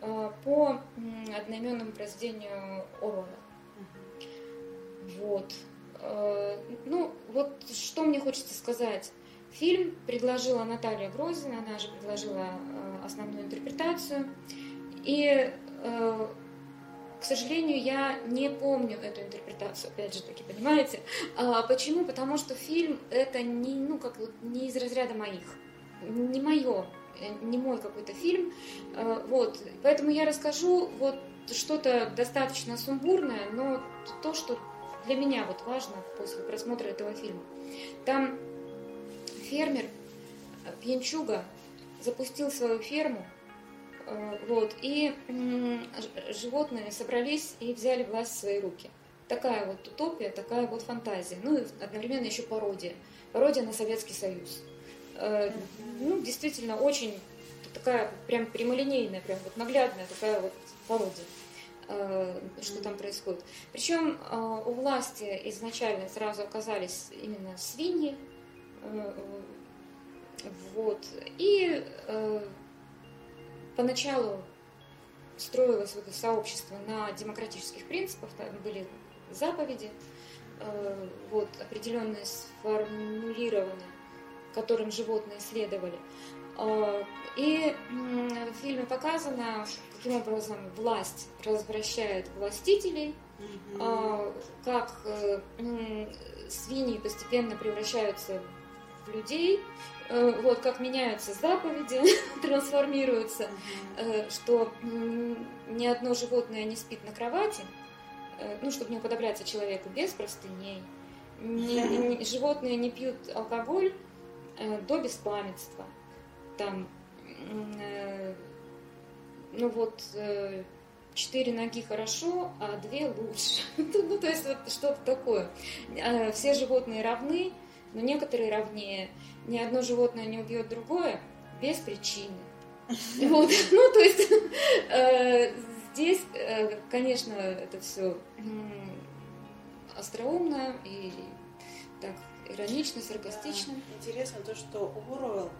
э, 0.00 0.30
по 0.44 0.80
м, 0.96 1.34
одноименному 1.36 1.92
произведению 1.92 2.84
Оруэлла. 3.00 3.26
Вот. 5.18 5.52
Э, 6.00 6.58
Ну, 6.86 7.12
вот 7.28 7.62
что 7.70 8.02
мне 8.04 8.20
хочется 8.20 8.54
сказать. 8.54 9.12
Фильм 9.50 9.96
предложила 10.06 10.64
Наталья 10.64 11.10
Грозина, 11.10 11.58
она 11.58 11.78
же 11.78 11.88
предложила 11.90 12.48
э, 12.48 13.04
основную 13.04 13.44
интерпретацию. 13.46 14.28
И, 15.04 15.52
э, 15.82 16.26
к 17.20 17.24
сожалению, 17.24 17.82
я 17.82 18.18
не 18.26 18.48
помню 18.48 18.96
эту 18.98 19.22
интерпретацию, 19.22 19.90
опять 19.90 20.14
же 20.14 20.22
таки, 20.22 20.42
понимаете? 20.44 21.00
А 21.36 21.62
Почему? 21.62 22.04
Потому 22.04 22.38
что 22.38 22.54
фильм 22.54 22.98
это 23.10 23.42
не, 23.42 23.74
ну, 23.74 23.98
как 23.98 24.14
не 24.42 24.68
из 24.68 24.76
разряда 24.76 25.14
моих, 25.14 25.42
не 26.02 26.40
мое, 26.40 26.86
не 27.42 27.58
мой 27.58 27.78
какой-то 27.78 28.12
фильм. 28.12 28.52
Э, 28.94 29.22
Вот. 29.28 29.58
Поэтому 29.82 30.10
я 30.10 30.24
расскажу 30.24 30.86
вот 30.98 31.16
что-то 31.50 32.12
достаточно 32.16 32.76
сумбурное, 32.76 33.50
но 33.52 33.82
то, 34.22 34.34
что 34.34 34.58
для 35.06 35.16
меня 35.16 35.44
вот 35.44 35.62
важно 35.66 35.96
после 36.16 36.42
просмотра 36.42 36.86
этого 36.86 37.12
фильма. 37.14 37.40
Там 38.04 38.38
фермер 39.50 39.84
э, 39.84 40.72
пьянчуга 40.80 41.44
запустил 42.00 42.50
свою 42.50 42.78
ферму, 42.78 43.20
э, 43.20 43.37
вот, 44.48 44.74
и 44.82 45.14
животные 46.30 46.90
собрались 46.92 47.54
и 47.60 47.74
взяли 47.74 48.04
власть 48.04 48.34
в 48.34 48.38
свои 48.38 48.60
руки. 48.60 48.90
Такая 49.28 49.66
вот 49.66 49.86
утопия, 49.86 50.30
такая 50.30 50.66
вот 50.66 50.82
фантазия. 50.82 51.38
Ну 51.42 51.58
и 51.58 51.64
одновременно 51.82 52.24
еще 52.24 52.42
пародия. 52.42 52.94
Пародия 53.32 53.62
на 53.62 53.72
Советский 53.72 54.14
Союз. 54.14 54.62
Э, 55.16 55.52
Ну, 56.00 56.20
действительно, 56.20 56.76
очень 56.76 57.18
такая 57.74 58.10
прям 58.26 58.46
прямолинейная, 58.46 59.20
прям 59.20 59.38
вот 59.44 59.56
наглядная 59.56 60.06
такая 60.06 60.40
вот 60.40 60.52
пародия 60.86 61.24
э, 61.88 62.40
что 62.60 62.82
там 62.82 62.96
происходит. 62.96 63.42
Причем 63.72 64.18
э, 64.30 64.62
у 64.66 64.72
власти 64.72 65.40
изначально 65.44 66.08
сразу 66.08 66.42
оказались 66.42 67.08
именно 67.22 67.56
свиньи, 67.56 68.16
э, 68.82 69.12
вот, 70.74 71.04
и 71.38 71.82
э, 72.06 72.46
поначалу 73.78 74.42
строилось 75.36 75.94
вот 75.94 76.08
это 76.08 76.12
сообщество 76.16 76.76
на 76.88 77.12
демократических 77.12 77.86
принципах, 77.86 78.28
там 78.36 78.48
были 78.64 78.86
заповеди, 79.30 79.90
э, 80.60 81.08
вот, 81.30 81.48
определенные 81.60 82.24
сформулированы, 82.26 83.82
которым 84.52 84.90
животные 84.90 85.38
следовали. 85.40 85.98
Э, 86.58 87.04
И 87.36 87.72
в 87.88 88.54
фильме 88.62 88.84
показано, 88.84 89.64
каким 89.96 90.16
образом 90.16 90.56
власть 90.76 91.28
развращает 91.44 92.28
властителей, 92.36 93.14
как 94.64 95.00
э, 95.04 95.40
м, 95.58 96.08
свиньи 96.50 96.98
постепенно 96.98 97.54
превращаются 97.54 98.40
в 98.40 98.57
людей, 99.14 99.60
э, 100.08 100.40
вот 100.42 100.60
как 100.60 100.80
меняются 100.80 101.32
заповеди, 101.34 102.00
трансформируются, 102.42 103.48
э, 103.96 104.28
что 104.30 104.72
ни 104.82 105.86
одно 105.86 106.14
животное 106.14 106.64
не 106.64 106.76
спит 106.76 107.04
на 107.04 107.12
кровати, 107.12 107.62
э, 108.38 108.58
ну, 108.62 108.70
чтобы 108.70 108.90
не 108.90 108.98
уподобляться 108.98 109.44
человеку 109.44 109.88
без 109.90 110.12
простыней. 110.12 110.82
Ни- 111.40 112.16
ни- 112.18 112.24
животные 112.24 112.76
не 112.76 112.90
пьют 112.90 113.16
алкоголь 113.34 113.92
до 114.88 114.98
беспамятства. 114.98 115.84
Там, 116.56 116.88
ну 119.52 119.68
вот, 119.68 120.02
четыре 121.14 121.52
ноги 121.52 121.82
хорошо, 121.82 122.50
а 122.60 122.76
две 122.78 123.06
лучше. 123.08 123.62
Ну, 123.76 124.18
то 124.18 124.26
есть 124.26 124.46
вот 124.46 124.56
что-то 124.68 124.98
такое. 125.04 125.48
Все 126.32 126.54
животные 126.54 127.02
равны, 127.04 127.52
но 127.94 128.00
некоторые 128.00 128.50
равнее. 128.50 129.08
Ни 129.46 129.58
одно 129.58 129.82
животное 129.82 130.26
не 130.26 130.38
убьет 130.38 130.68
другое 130.68 131.20
без 131.60 131.78
причины. 131.78 132.36
Вот. 133.20 133.50
Ну, 133.70 133.92
то 133.92 134.00
есть 134.00 134.32
э, 134.90 135.52
здесь, 135.92 136.22
э, 136.34 136.78
конечно, 136.90 137.32
это 137.34 137.80
все 137.80 138.16
остроумно 139.96 140.76
и 140.84 141.12
так 142.00 142.14
иронично, 142.48 143.02
саркастично. 143.02 143.74
Да. 143.74 143.96
Интересно 143.96 144.40
то, 144.42 144.54
что 144.54 144.94
Оруэлл, 145.10 145.50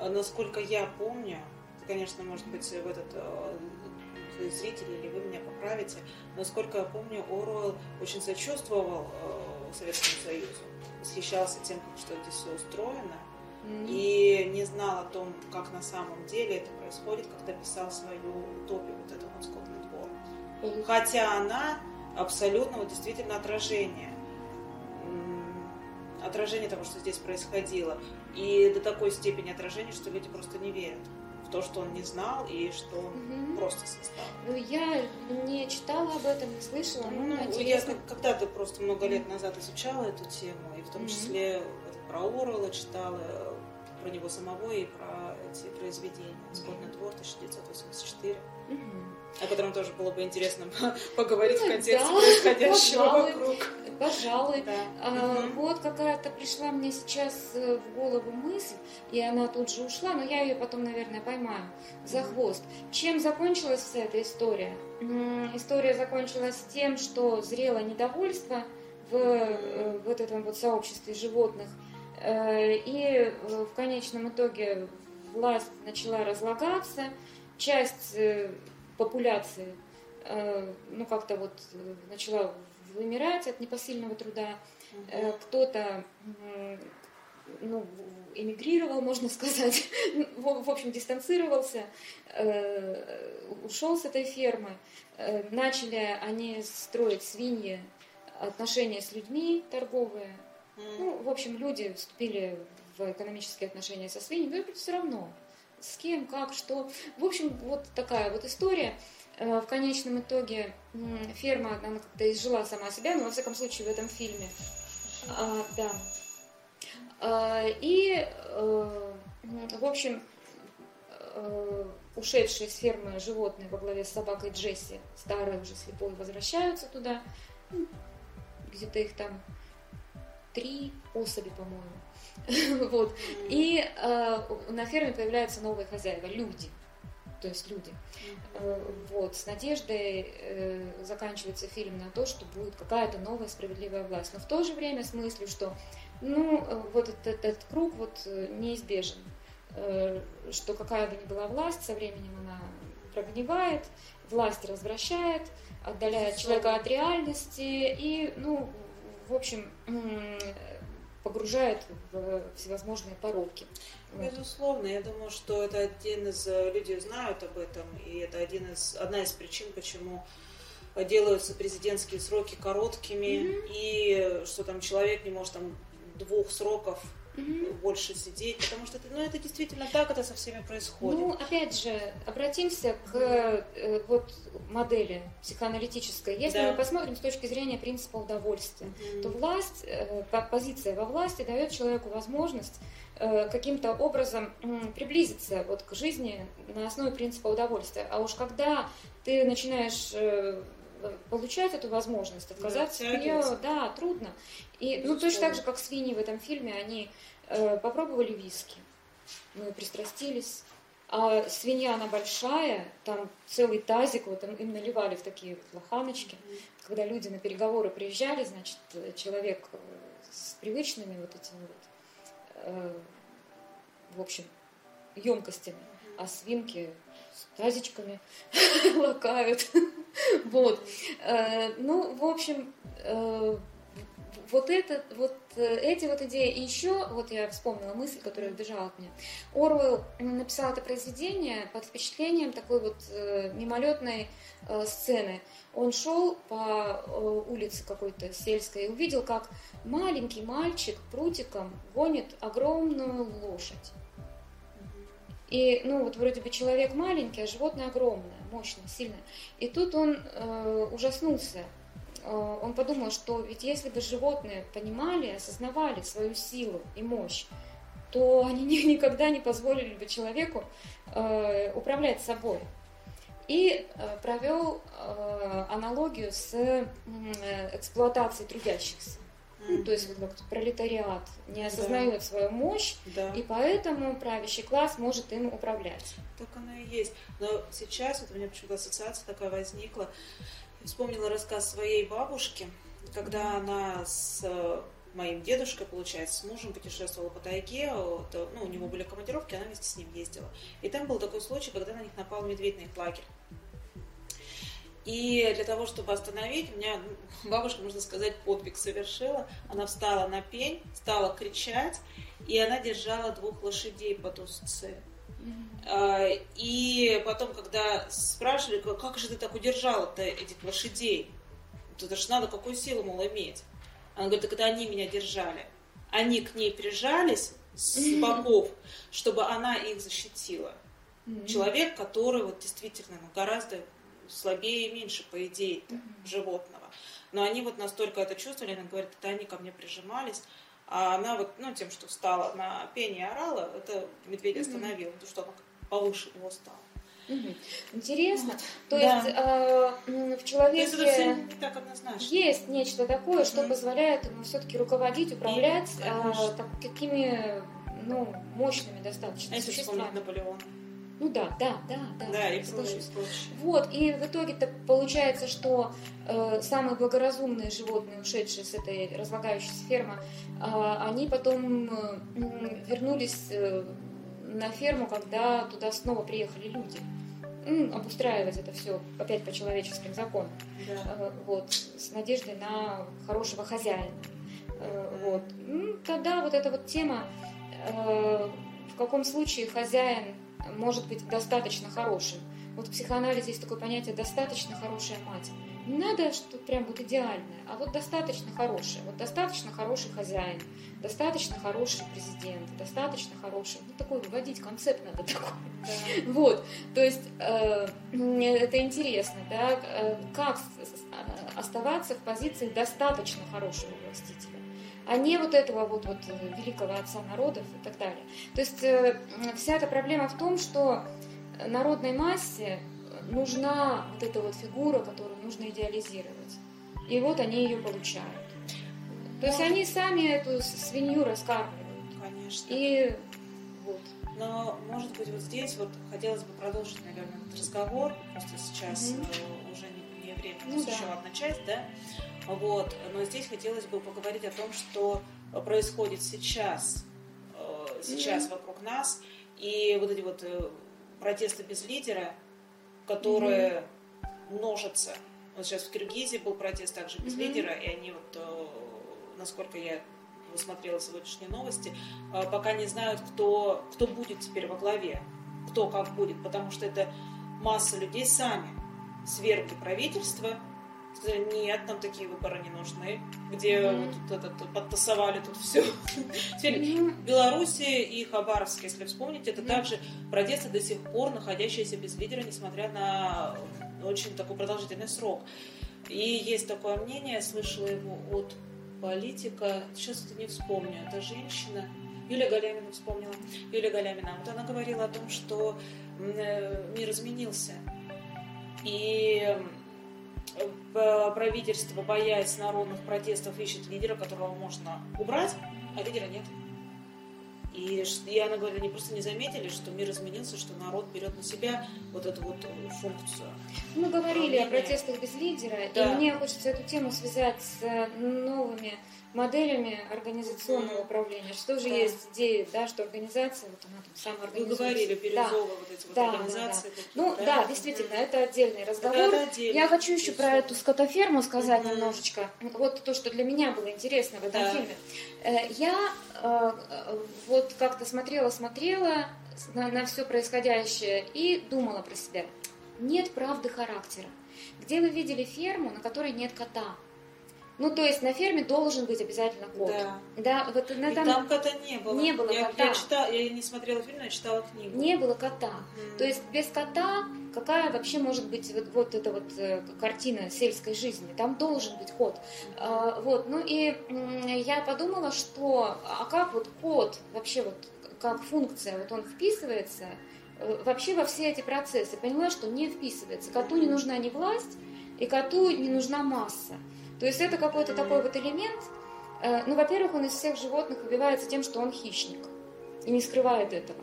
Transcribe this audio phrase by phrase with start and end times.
[0.00, 1.38] э, насколько я помню,
[1.86, 3.58] конечно, может быть, в этот э,
[4.50, 5.98] зрители или вы меня поправите,
[6.36, 10.62] насколько я помню, Оруэлл очень сочувствовал э, Советскому Союзу,
[11.02, 13.18] восхищался тем, как что здесь все устроено,
[13.64, 13.86] М.
[13.88, 18.30] и не знал о том, как на самом деле это происходит, когда писал свою
[18.64, 20.84] утопию, вот эту вот скотный двор.
[20.86, 21.78] Хотя она
[22.16, 24.12] абсолютно вот действительно отражение.
[26.24, 27.98] Отражение того, что здесь происходило.
[28.36, 31.00] И до такой степени отражения, что люди просто не верят
[31.52, 33.56] то, что он не знал и что он Мгм.
[33.58, 34.24] просто создал.
[34.48, 35.04] Ну, я
[35.44, 37.06] не читала об этом, не слышала.
[37.10, 37.94] Ну, Ну, я интересно.
[37.94, 41.08] как- когда-то просто много лет назад изучала эту тему, и в том Мгм.
[41.08, 43.20] числе вот про Оруэлла читала,
[44.02, 45.21] про него самого и про
[45.52, 46.36] эти произведения.
[46.52, 48.36] «Скотный двор» 1984.
[48.68, 49.44] Угу.
[49.44, 50.66] О котором тоже было бы интересно
[51.16, 53.56] поговорить ну, в контексте да, происходящего пожалуй, вокруг.
[53.98, 54.62] Пожалуй.
[54.62, 54.72] Да.
[55.02, 55.62] А, угу.
[55.62, 58.76] Вот какая-то пришла мне сейчас э, в голову мысль,
[59.10, 61.64] и она тут же ушла, но я ее потом, наверное, поймаю
[62.04, 62.62] за хвост.
[62.90, 64.76] Чем закончилась вся эта история?
[65.54, 68.64] История закончилась тем, что зрело недовольство
[69.10, 71.68] в э, вот этом вот сообществе животных,
[72.20, 74.88] э, и в конечном итоге
[75.32, 77.10] власть начала разлагаться,
[77.58, 78.16] часть
[78.96, 79.74] популяции,
[80.24, 82.54] э, ну, как-то вот э, начала
[82.94, 84.58] вымирать от непосильного труда.
[84.92, 85.32] Угу.
[85.40, 86.04] Кто-то
[87.60, 87.86] ну,
[88.34, 89.88] эмигрировал, можно сказать,
[90.36, 91.84] в, общем, дистанцировался,
[93.64, 94.70] ушел с этой фермы.
[95.50, 97.80] Начали они строить свиньи,
[98.38, 100.36] отношения с людьми торговые.
[100.98, 102.58] Ну, в общем, люди вступили
[102.96, 105.32] в экономические отношения со свиньями, но все равно
[105.80, 106.90] с кем, как, что.
[107.18, 108.94] В общем, вот такая вот история.
[109.38, 110.72] Э, в конечном итоге
[111.34, 114.48] ферма, она как-то изжила сама себя, но во всяком случае в этом фильме.
[115.28, 115.92] А, да.
[117.20, 120.22] А, и, э, в общем,
[121.34, 121.84] э,
[122.16, 127.22] ушедшие с фермы животные во главе с собакой Джесси, старые уже слепой, возвращаются туда.
[128.72, 129.40] Где-то их там
[130.52, 131.82] три особи, по-моему.
[132.90, 133.14] вот.
[133.48, 136.68] И э, на ферме появляются новые хозяева, люди.
[137.40, 137.92] То есть люди.
[138.54, 138.80] Э,
[139.10, 139.36] вот.
[139.36, 144.32] С надеждой э, заканчивается фильм на то, что будет какая-то новая справедливая власть.
[144.32, 145.74] Но в то же время с мыслью, что
[146.20, 149.18] ну, э, вот этот, этот круг вот э, неизбежен.
[150.50, 152.60] Что какая бы ни была власть, со временем она
[153.14, 153.86] прогнивает,
[154.28, 155.40] власть развращает,
[155.82, 158.68] отдаляет человека от реальности и, ну,
[159.28, 159.70] в общем,
[161.22, 163.66] погружает в всевозможные поробки.
[164.12, 168.70] Безусловно, я думаю, что это один из э, людей знают об этом, и это один
[168.70, 170.22] из, одна из причин, почему
[171.08, 173.68] делаются президентские сроки короткими, mm-hmm.
[173.70, 175.74] и что там человек не может там
[176.16, 177.02] двух сроков
[177.36, 177.74] угу.
[177.82, 181.20] больше сидеть, потому что это, ну, это действительно так, это со всеми происходит.
[181.20, 184.32] Ну, опять же, обратимся к э, вот
[184.70, 186.38] модели психоаналитической.
[186.38, 186.70] Если да.
[186.70, 189.22] мы посмотрим с точки зрения принципа удовольствия, угу.
[189.22, 192.80] то власть, э, позиция во власти дает человеку возможность
[193.16, 198.06] э, каким-то образом э, приблизиться вот к жизни на основе принципа удовольствия.
[198.10, 198.88] А уж когда
[199.24, 200.62] ты начинаешь э,
[201.30, 204.30] получать эту возможность, отказаться да, от нее, да, трудно.
[204.80, 207.10] И, ну, точно так же, как свиньи в этом фильме, они
[207.48, 208.78] э, попробовали виски,
[209.54, 210.64] мы пристрастились.
[211.08, 216.36] А свинья, она большая, там целый тазик, вот им, им наливали в такие вот лоханочки.
[216.36, 216.60] Mm-hmm.
[216.86, 218.78] Когда люди на переговоры приезжали, значит,
[219.14, 219.78] человек э,
[220.30, 223.00] с привычными вот этими вот, э,
[224.16, 224.44] в общем,
[225.14, 225.76] емкостями,
[226.16, 226.90] а свинки
[227.34, 228.18] с тазичками
[228.96, 229.70] лакают.
[230.46, 230.80] Вот.
[231.24, 233.56] Э, ну, в общем, э,
[234.50, 236.50] вот, это, вот э, эти вот идеи.
[236.50, 239.10] И еще, вот я вспомнила мысль, которая убежала от меня.
[239.54, 242.96] Оруэлл написал это произведение под впечатлением такой вот
[243.54, 244.28] мимолетной
[244.86, 245.40] сцены.
[245.74, 247.02] Он шел по
[247.48, 249.48] улице какой-то сельской и увидел, как
[249.84, 253.92] маленький мальчик прутиком гонит огромную лошадь.
[255.48, 259.20] И, ну, вот вроде бы человек маленький, а животное огромное, мощное, сильное.
[259.58, 261.64] И тут он э, ужаснулся.
[262.24, 267.46] Э, он подумал, что ведь если бы животные понимали, осознавали свою силу и мощь,
[268.12, 270.64] то они никогда не позволили бы человеку
[271.14, 272.60] э, управлять собой.
[273.48, 276.86] И э, провел э, аналогию с э,
[277.72, 279.18] эксплуатацией трудящихся.
[279.68, 279.84] Mm-hmm.
[279.84, 282.20] То есть вот как пролетариат не осознает да.
[282.20, 283.32] свою мощь, да.
[283.34, 286.14] и поэтому правящий класс может им управлять.
[286.38, 287.12] Так оно и есть.
[287.38, 290.10] Но сейчас вот у меня почему-то ассоциация такая возникла.
[290.80, 292.66] Я вспомнила рассказ своей бабушки,
[293.14, 293.56] когда mm-hmm.
[293.58, 294.82] она с э,
[295.14, 299.64] моим дедушкой, получается, с мужем путешествовала по тайге, вот, ну, у него были командировки, она
[299.64, 300.48] вместе с ним ездила.
[300.80, 303.24] И там был такой случай, когда на них напал медведь на их лагерь.
[305.04, 307.00] И для того, чтобы остановить, у меня
[307.44, 309.48] бабушка, можно сказать, подвиг совершила.
[309.68, 312.00] Она встала на пень, стала кричать,
[312.46, 314.94] и она держала двух лошадей под узцы.
[315.40, 316.46] Mm-hmm.
[316.54, 321.30] И потом, когда спрашивали, как же ты так удержала-то этих лошадей?
[322.00, 323.64] Это же надо какую силу, мол, иметь.
[324.14, 325.66] Она говорит, так это они меня держали.
[326.10, 328.70] Они к ней прижались с боков,
[329.10, 330.72] чтобы она их защитила.
[331.26, 331.46] Mm-hmm.
[331.46, 333.80] Человек, который вот действительно ну, гораздо
[334.32, 336.26] слабее и меньше, по идее, mm-hmm.
[336.26, 336.84] животного.
[337.32, 340.42] Но они вот настолько это чувствовали, она говорит, это они ко мне прижимались,
[340.86, 345.42] А она вот, ну, тем, что встала на пение орала, это медведь остановил, потому что
[345.42, 345.52] она
[345.88, 346.76] повыше него стала.
[347.92, 348.52] Интересно.
[348.88, 349.16] То да.
[349.16, 352.24] есть э, в человеке То есть, так однозначно.
[352.34, 353.44] есть нечто такое, угу.
[353.44, 357.62] что позволяет ему все-таки руководить, управлять э, так, какими
[358.04, 360.10] ну, мощными достаточно а если существами.
[360.14, 360.58] Наполеона?
[361.20, 362.26] Ну да, да, да, да.
[362.32, 363.00] Да, и прочее.
[363.60, 365.92] Вот, и в итоге-то получается, что
[366.26, 370.14] э, самые благоразумные животные, ушедшие с этой разлагающейся фермы,
[370.60, 372.18] э, они потом э,
[372.88, 373.84] вернулись э,
[374.44, 376.98] на ферму, когда туда снова приехали люди.
[377.64, 380.50] Ну, обустраивать это все опять по человеческим законам.
[380.88, 381.16] Да.
[381.18, 384.10] Э, вот, с надеждой на хорошего хозяина.
[384.80, 385.42] Э, вот.
[385.66, 387.24] Ну, тогда вот эта вот тема,
[387.86, 388.48] э,
[388.92, 390.34] в каком случае хозяин
[390.76, 392.38] может быть достаточно хорошим.
[392.76, 395.50] Вот в психоанализе есть такое понятие «достаточно хорошая мать».
[395.86, 399.02] Не надо, что прям вот идеальное, а вот достаточно хорошее.
[399.04, 400.60] Вот достаточно хороший хозяин,
[401.02, 403.80] достаточно хороший президент, достаточно хороший.
[403.88, 405.50] Ну, такой выводить концепт надо такой.
[405.82, 406.32] Да.
[406.32, 406.64] Вот.
[406.94, 410.60] То есть э, это интересно, да, э, как
[411.56, 414.51] оставаться в позиции достаточно хорошего властителя
[415.06, 418.24] а не вот этого вот, вот э, великого отца народов и так далее.
[418.54, 419.20] То есть э,
[419.56, 421.04] вся эта проблема в том, что
[421.66, 422.78] народной массе
[423.30, 426.56] нужна вот эта вот фигура, которую нужно идеализировать.
[427.08, 428.28] И вот они ее получают.
[429.40, 431.72] То есть они сами эту свинью раскармливают.
[432.22, 432.66] Конечно.
[432.70, 433.16] И
[433.84, 434.00] вот.
[434.38, 439.72] Но, может быть, вот здесь вот хотелось бы продолжить, наверное, этот разговор, просто сейчас mm-hmm.
[439.72, 441.12] уже не, не время, у нас ну, еще да.
[441.14, 441.84] одна часть, да,
[442.46, 442.94] вот.
[443.12, 445.22] Но здесь хотелось бы поговорить о том, что
[445.64, 447.04] происходит сейчас,
[447.54, 448.50] э, сейчас mm-hmm.
[448.50, 449.22] вокруг нас,
[449.58, 450.70] и вот эти вот э,
[451.20, 452.34] протесты без лидера,
[453.06, 453.84] которые
[454.22, 454.58] mm-hmm.
[454.58, 455.14] множатся.
[455.56, 457.38] Вот сейчас в Киргизии был протест также без mm-hmm.
[457.38, 458.66] лидера, и они вот, э,
[459.38, 460.00] насколько я
[460.56, 461.96] смотрела сегодняшние новости,
[462.30, 465.22] пока не знают, кто, кто будет теперь во главе,
[465.70, 467.10] кто как будет, потому что это
[467.62, 468.81] масса людей сами
[469.26, 470.58] свергли правительство,
[471.52, 473.20] нет, нам такие выборы не нужны,
[473.52, 474.14] где mm-hmm.
[474.28, 475.84] вот этот, подтасовали тут все.
[476.58, 477.24] Теперь mm-hmm.
[477.24, 479.66] Белоруссия и Хабаровск, если вспомнить, это mm-hmm.
[479.66, 479.98] также
[480.30, 483.56] протесты до сих пор находящиеся без лидера, несмотря на
[484.04, 485.42] очень такой продолжительный срок.
[486.08, 488.54] И есть такое мнение, я слышала его от
[489.00, 491.88] политика, сейчас это не вспомню, это женщина,
[492.28, 493.32] Юлия Галямина вспомнила,
[493.72, 495.78] Юлия Галямина, вот она говорила о том, что
[496.18, 497.72] э, мир изменился.
[498.84, 499.56] И
[501.34, 505.54] правительство, боясь народных протестов, ищет лидера, которого можно убрать,
[505.96, 506.44] а лидера нет.
[507.74, 511.42] И, и она говорит, они просто не заметили, что мир изменился, что народ берет на
[511.42, 512.56] себя вот эту вот
[513.00, 513.48] функцию.
[513.96, 516.12] Мы говорили о протестах без лидера, да.
[516.12, 518.98] и мне хочется эту тему связать с новыми
[519.34, 521.94] моделями организационного управления, что же да.
[521.94, 524.82] есть идея, да, что организация, вот она там самоорганизуется.
[524.82, 525.74] Вы говорили, Бирюзова, да.
[525.80, 526.88] вот эти вот да, организации.
[526.88, 527.02] Да, да.
[527.14, 529.16] Ну да, да действительно, это отдельный разговор.
[529.16, 529.74] Это отдельный.
[529.74, 531.94] Я хочу еще про эту скотоферму сказать mm-hmm.
[531.94, 532.50] немножечко.
[532.60, 534.72] Вот то, что для меня было интересно в этом да.
[534.72, 534.96] фильме.
[535.44, 536.72] Э, я э,
[537.46, 539.26] вот как-то смотрела-смотрела
[539.74, 542.44] на, на все происходящее и думала про себя.
[543.00, 544.28] Нет правды характера.
[544.80, 546.96] Где вы видели ферму, на которой нет кота?
[547.78, 549.90] Ну, то есть на ферме должен быть обязательно кот.
[549.90, 550.18] Да.
[550.36, 551.24] Да, вот на там...
[551.24, 552.20] там кота не было.
[552.20, 552.84] Не было я, кота.
[552.84, 554.96] Я, читала, я не смотрела фильм, я читала книгу.
[554.96, 555.72] Не было кота.
[555.96, 556.18] Mm.
[556.18, 560.94] То есть без кота какая вообще может быть вот, вот эта вот э, картина сельской
[560.94, 561.28] жизни?
[561.36, 562.36] Там должен быть кот.
[562.78, 563.94] А, вот, ну и
[564.64, 567.74] я подумала, что а как вот кот вообще вот
[568.20, 570.04] как функция, вот он вписывается
[570.58, 572.16] э, вообще во все эти процессы.
[572.16, 573.50] Поняла, что не вписывается.
[573.50, 574.78] Коту не нужна ни власть,
[575.18, 576.74] и коту не нужна масса.
[577.20, 578.80] То есть это какой-то такой вот элемент.
[579.42, 582.40] Э, ну, во-первых, он из всех животных выбивается тем, что он хищник.
[583.04, 583.98] И не скрывает этого.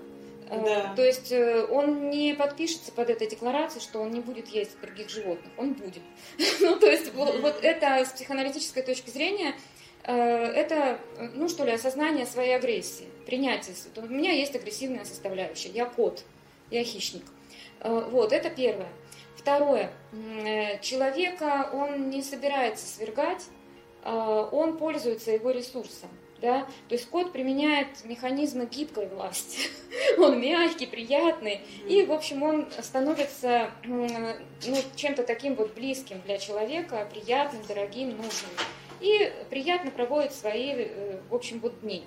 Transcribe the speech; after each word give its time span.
Э, 0.49 0.63
да. 0.63 0.93
То 0.95 1.03
есть 1.03 1.31
э, 1.31 1.65
он 1.65 2.09
не 2.09 2.33
подпишется 2.33 2.91
под 2.91 3.09
этой 3.09 3.27
декларацией, 3.27 3.81
что 3.81 4.01
он 4.01 4.11
не 4.11 4.19
будет 4.19 4.49
есть 4.49 4.79
других 4.81 5.09
животных. 5.09 5.51
Он 5.57 5.73
будет. 5.73 6.01
ну, 6.59 6.77
то 6.77 6.87
есть 6.87 7.13
вот, 7.13 7.39
вот 7.39 7.59
это 7.63 8.05
с 8.05 8.09
психоаналитической 8.09 8.83
точки 8.83 9.09
зрения 9.09 9.55
это, 10.01 10.97
ну 11.35 11.49
что 11.49 11.65
ли, 11.65 11.71
осознание 11.71 12.25
своей 12.25 12.55
агрессии, 12.55 13.05
принятие. 13.27 13.75
У 13.97 14.07
меня 14.07 14.31
есть 14.31 14.55
агрессивная 14.55 15.03
составляющая. 15.03 15.69
Я 15.69 15.85
кот, 15.85 16.23
я 16.71 16.83
хищник. 16.83 17.23
Вот, 17.83 18.31
это 18.31 18.49
первое. 18.49 18.87
Второе. 19.39 19.89
Э, 20.11 20.79
человека 20.81 21.69
он 21.71 22.09
не 22.09 22.21
собирается 22.21 22.85
свергать, 22.85 23.45
а, 24.03 24.49
он 24.51 24.77
пользуется 24.77 25.31
его 25.31 25.51
ресурсом. 25.51 26.09
Да? 26.41 26.65
То 26.87 26.95
есть 26.95 27.09
кот 27.09 27.33
применяет 27.33 27.87
механизмы 28.05 28.65
гибкой 28.65 29.07
власти. 29.07 29.69
он 30.17 30.39
мягкий, 30.39 30.87
приятный. 30.87 31.61
И, 31.87 32.03
в 32.03 32.11
общем, 32.11 32.43
он 32.43 32.67
становится 32.81 33.71
ну, 33.85 34.07
чем-то 34.95 35.23
таким 35.23 35.55
вот 35.55 35.73
близким 35.73 36.21
для 36.21 36.37
человека, 36.37 37.07
приятным, 37.11 37.61
дорогим, 37.67 38.09
нужным. 38.09 38.51
И 39.01 39.31
приятно 39.49 39.91
проводит 39.91 40.33
свои, 40.33 40.73
э, 40.75 41.19
в 41.29 41.35
общем, 41.35 41.59
вот 41.59 41.79
дни. 41.81 42.03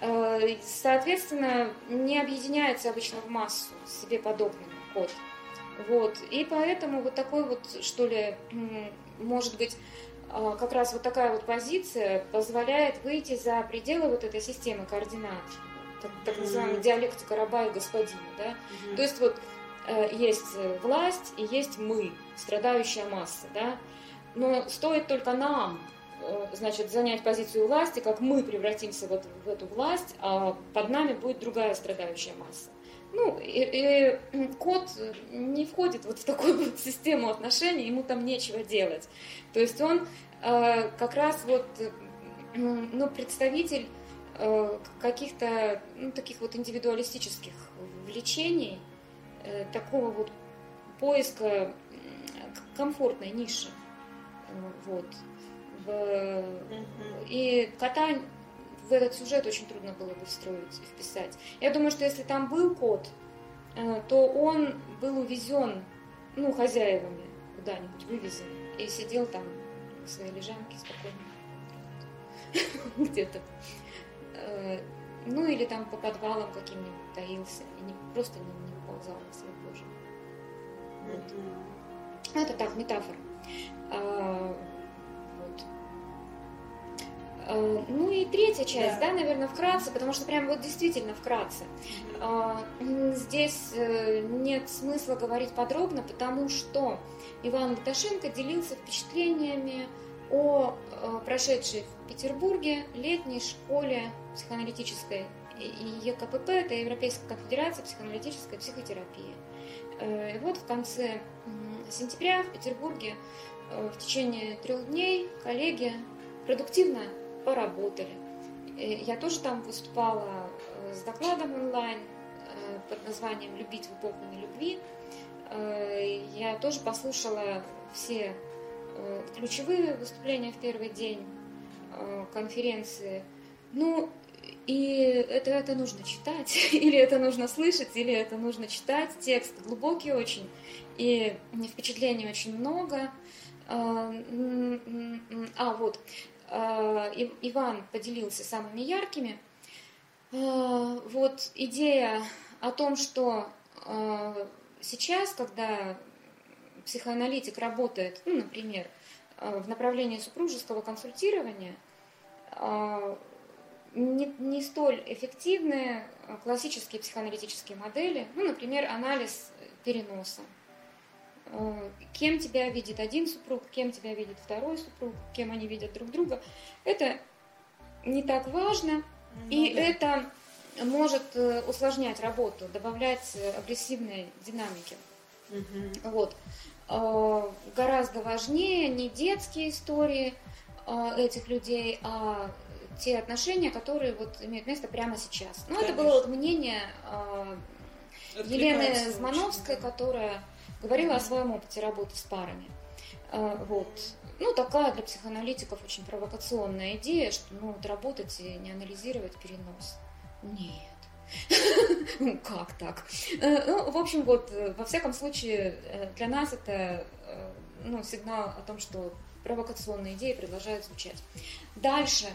Э, 0.00 0.56
соответственно, 0.62 1.70
не 1.88 2.20
объединяется 2.20 2.90
обычно 2.90 3.20
в 3.20 3.28
массу 3.28 3.74
себе 3.86 4.18
подобным 4.18 4.70
кот. 4.94 5.10
Вот. 5.86 6.18
И 6.30 6.44
поэтому 6.44 7.02
вот 7.02 7.14
такой 7.14 7.44
вот, 7.44 7.60
что 7.82 8.06
ли, 8.06 8.34
может 9.18 9.56
быть, 9.56 9.76
а, 10.30 10.56
как 10.56 10.72
раз 10.72 10.92
вот 10.92 11.02
такая 11.02 11.32
вот 11.32 11.44
позиция 11.44 12.24
позволяет 12.32 13.02
выйти 13.04 13.36
за 13.36 13.62
пределы 13.62 14.08
вот 14.08 14.24
этой 14.24 14.40
системы 14.40 14.84
координат, 14.86 15.32
так, 16.02 16.10
так 16.24 16.38
называемая 16.38 16.80
диалектика 16.80 17.36
раба 17.36 17.66
и 17.66 17.70
господина, 17.70 18.20
да. 18.36 18.50
Mm-hmm. 18.50 18.96
То 18.96 19.02
есть 19.02 19.20
вот 19.20 19.36
э, 19.86 20.08
есть 20.12 20.56
власть 20.82 21.32
и 21.36 21.42
есть 21.44 21.78
мы, 21.78 22.12
страдающая 22.36 23.06
масса, 23.06 23.46
да. 23.54 23.76
Но 24.34 24.68
стоит 24.68 25.06
только 25.06 25.32
нам 25.32 25.80
Э, 26.20 26.46
значит, 26.52 26.90
занять 26.90 27.22
позицию 27.22 27.66
власти, 27.66 28.00
как 28.00 28.20
мы 28.20 28.42
превратимся 28.42 29.06
вот 29.06 29.24
в 29.44 29.48
эту 29.48 29.66
власть, 29.66 30.16
а 30.20 30.56
под 30.74 30.88
нами 30.88 31.12
будет 31.12 31.38
другая 31.38 31.74
страдающая 31.74 32.34
масса. 32.34 32.70
Ну, 33.12 33.38
и, 33.38 34.18
и 34.32 34.48
кот 34.58 34.90
не 35.30 35.64
входит 35.64 36.04
вот 36.04 36.18
в 36.18 36.24
такую 36.24 36.58
вот 36.58 36.78
систему 36.78 37.30
отношений, 37.30 37.86
ему 37.86 38.02
там 38.02 38.24
нечего 38.24 38.62
делать. 38.62 39.08
То 39.52 39.60
есть 39.60 39.80
он 39.80 40.06
э, 40.42 40.88
как 40.98 41.14
раз 41.14 41.42
вот, 41.46 41.66
ну, 42.54 43.08
представитель 43.08 43.86
э, 44.38 44.78
каких-то, 45.00 45.82
ну, 45.96 46.12
таких 46.12 46.40
вот 46.40 46.54
индивидуалистических 46.54 47.54
влечений, 48.06 48.78
э, 49.44 49.64
такого 49.72 50.10
вот 50.10 50.30
поиска 51.00 51.72
комфортной 52.76 53.30
ниши. 53.30 53.68
Э, 54.48 54.70
вот. 54.86 55.06
И 57.28 57.70
кота 57.78 58.08
в 58.88 58.92
этот 58.92 59.14
сюжет 59.14 59.46
очень 59.46 59.66
трудно 59.66 59.92
было 59.92 60.14
бы 60.14 60.24
встроить 60.24 60.80
и 60.80 60.84
вписать. 60.86 61.38
Я 61.60 61.72
думаю, 61.72 61.90
что 61.90 62.04
если 62.04 62.22
там 62.22 62.48
был 62.48 62.74
кот, 62.74 63.08
э, 63.76 64.00
то 64.08 64.26
он 64.26 64.80
был 65.00 65.18
увезен, 65.18 65.84
ну, 66.36 66.52
хозяевами 66.52 67.26
куда-нибудь 67.56 68.04
вывезен 68.04 68.46
и 68.78 68.86
сидел 68.86 69.26
там 69.26 69.42
в 70.04 70.08
своей 70.08 70.32
лежанке 70.32 70.78
спокойно 70.78 71.18
где-то. 73.10 73.40
Э, 74.34 74.80
ну, 75.26 75.46
или 75.46 75.66
там 75.66 75.84
по 75.90 75.96
подвалам 75.96 76.50
каким-нибудь 76.52 77.12
таился 77.14 77.64
и 77.78 77.82
не, 77.82 77.94
просто 78.14 78.38
не, 78.38 78.46
не 78.46 78.74
выползал 78.76 79.16
на 79.20 79.32
свою 79.32 79.52
кожу. 79.66 79.84
Вот. 81.06 82.42
Это 82.42 82.54
так, 82.54 82.76
метафора. 82.76 83.18
Э, 87.48 87.82
ну 87.88 88.10
и 88.10 88.26
третья 88.26 88.64
часть, 88.64 89.00
да. 89.00 89.08
да, 89.08 89.12
наверное, 89.14 89.48
вкратце, 89.48 89.90
потому 89.90 90.12
что 90.12 90.26
прям 90.26 90.46
вот 90.48 90.60
действительно 90.60 91.14
вкратце. 91.14 91.64
А, 92.20 92.62
здесь 93.14 93.72
э, 93.74 94.20
нет 94.20 94.68
смысла 94.68 95.14
говорить 95.14 95.52
подробно, 95.52 96.02
потому 96.02 96.50
что 96.50 96.98
Иван 97.42 97.70
Латашенко 97.70 98.28
делился 98.28 98.74
впечатлениями 98.74 99.86
о 100.30 100.74
э, 100.92 101.20
прошедшей 101.24 101.84
в 102.04 102.08
Петербурге 102.08 102.84
летней 102.94 103.40
школе 103.40 104.10
психоаналитической 104.34 105.24
и 105.58 106.06
ЕКПП, 106.06 106.50
это 106.50 106.74
Европейская 106.74 107.26
конфедерация 107.28 107.84
психоаналитической 107.84 108.58
психотерапии. 108.58 109.34
И 110.00 110.38
вот 110.40 110.56
в 110.56 110.64
конце 110.66 111.20
сентября 111.90 112.44
в 112.44 112.52
Петербурге 112.52 113.16
в 113.72 113.98
течение 113.98 114.56
трех 114.58 114.86
дней 114.86 115.28
коллеги 115.42 115.94
продуктивно 116.46 117.00
поработали. 117.48 118.14
Я 118.76 119.16
тоже 119.16 119.40
там 119.40 119.62
выступала 119.62 120.50
э, 120.82 120.94
с 120.94 121.02
докладом 121.02 121.54
онлайн 121.54 121.98
э, 121.98 122.78
под 122.90 123.06
названием 123.06 123.56
«Любить 123.56 123.86
в 123.86 123.98
эпоху 123.98 124.18
нелюбви». 124.30 124.78
Э, 125.50 126.20
я 126.36 126.56
тоже 126.58 126.80
послушала 126.80 127.62
все 127.94 128.34
ключевые 129.36 129.94
выступления 129.94 130.50
в 130.50 130.56
первый 130.56 130.88
день 130.88 131.24
конференции. 132.32 133.22
Ну, 133.72 134.10
и 134.66 135.24
это, 135.28 135.52
это 135.52 135.76
нужно 135.76 136.02
читать, 136.02 136.52
или 136.72 136.98
это 136.98 137.20
нужно 137.20 137.46
слышать, 137.46 137.96
или 137.96 138.12
это 138.12 138.36
нужно 138.36 138.66
читать. 138.66 139.10
Текст 139.20 139.54
глубокий 139.64 140.12
очень, 140.12 140.50
и 140.96 141.36
впечатлений 141.70 142.28
очень 142.28 142.58
много. 142.58 143.12
А, 143.68 144.12
вот, 145.78 146.00
Э, 146.37 146.37
Иван 146.50 147.84
поделился 147.92 148.44
самыми 148.44 148.80
яркими. 148.80 149.38
Э, 150.32 150.98
вот 151.10 151.50
идея 151.54 152.22
о 152.60 152.70
том, 152.70 152.96
что 152.96 153.48
э, 153.84 154.46
сейчас, 154.80 155.32
когда 155.32 155.98
психоаналитик 156.84 157.58
работает, 157.58 158.22
ну, 158.24 158.36
например, 158.36 158.88
в 159.40 159.68
направлении 159.68 160.18
супружеского 160.18 160.80
консультирования, 160.80 161.76
не, 163.94 164.34
не 164.38 164.62
столь 164.62 165.02
эффективны 165.06 166.02
классические 166.42 167.00
психоаналитические 167.00 167.76
модели, 167.76 168.26
ну, 168.34 168.46
например, 168.46 168.86
анализ 168.86 169.52
переноса. 169.84 170.40
Э, 171.52 171.88
кем 172.12 172.38
тебя 172.38 172.68
видит 172.68 173.00
один 173.00 173.26
супруг, 173.26 173.62
кем 173.70 173.92
тебя 173.92 174.14
видит 174.14 174.36
второй 174.44 174.78
супруг, 174.78 175.14
кем 175.34 175.50
они 175.50 175.66
видят 175.66 175.92
друг 175.92 176.10
друга, 176.10 176.42
это 176.84 177.18
не 178.04 178.22
так 178.22 178.48
важно, 178.48 179.02
ну, 179.44 179.50
и 179.50 179.74
да. 179.74 179.80
это 179.80 180.30
может 180.82 181.22
э, 181.34 181.62
усложнять 181.66 182.20
работу, 182.20 182.66
добавлять 182.72 183.36
агрессивной 183.56 184.26
динамики. 184.44 184.96
Угу. 185.50 186.10
Вот. 186.10 186.36
Э, 186.88 187.50
гораздо 187.76 188.20
важнее 188.22 188.88
не 188.88 189.08
детские 189.08 189.70
истории 189.70 190.34
этих 191.18 191.48
людей, 191.48 191.98
а 192.02 192.50
те 192.98 193.18
отношения, 193.18 193.70
которые 193.70 194.14
вот 194.14 194.38
имеют 194.40 194.66
место 194.66 194.88
прямо 194.88 195.18
сейчас. 195.18 195.66
Ну, 195.68 195.78
это 195.78 195.92
было 195.92 196.12
вот 196.12 196.28
мнение 196.28 196.80
Елены 198.34 199.12
Змановской, 199.12 199.76
которая 199.76 200.42
говорила 200.82 201.16
о 201.16 201.20
своем 201.20 201.52
опыте 201.52 201.80
работы 201.80 202.16
с 202.16 202.22
парами. 202.22 202.68
А, 203.30 203.56
вот. 203.68 203.88
Ну, 204.40 204.54
такая 204.54 204.92
для 204.92 205.02
психоаналитиков 205.02 205.82
очень 205.84 206.04
провокационная 206.04 206.96
идея, 206.96 207.32
что 207.32 207.52
ну, 207.54 207.72
вот 207.72 207.84
работать 207.84 208.38
и 208.40 208.54
не 208.54 208.70
анализировать 208.70 209.36
перенос. 209.36 209.98
Нет. 210.42 210.70
Ну, 212.20 212.36
как 212.38 212.72
так? 212.78 213.04
Э, 213.40 213.64
ну, 213.66 213.90
в 213.90 213.96
общем, 213.96 214.22
вот, 214.22 214.50
э, 214.50 214.72
во 214.76 214.84
всяком 214.84 215.12
случае, 215.12 215.78
э, 215.84 216.10
для 216.16 216.26
нас 216.26 216.52
это 216.52 217.06
ну, 217.84 218.02
сигнал 218.02 218.48
о 218.48 218.62
том, 218.66 218.78
что 218.78 219.14
провокационные 219.44 220.14
идеи 220.14 220.32
продолжают 220.32 220.84
звучать. 220.84 221.22
Дальше, 221.76 222.26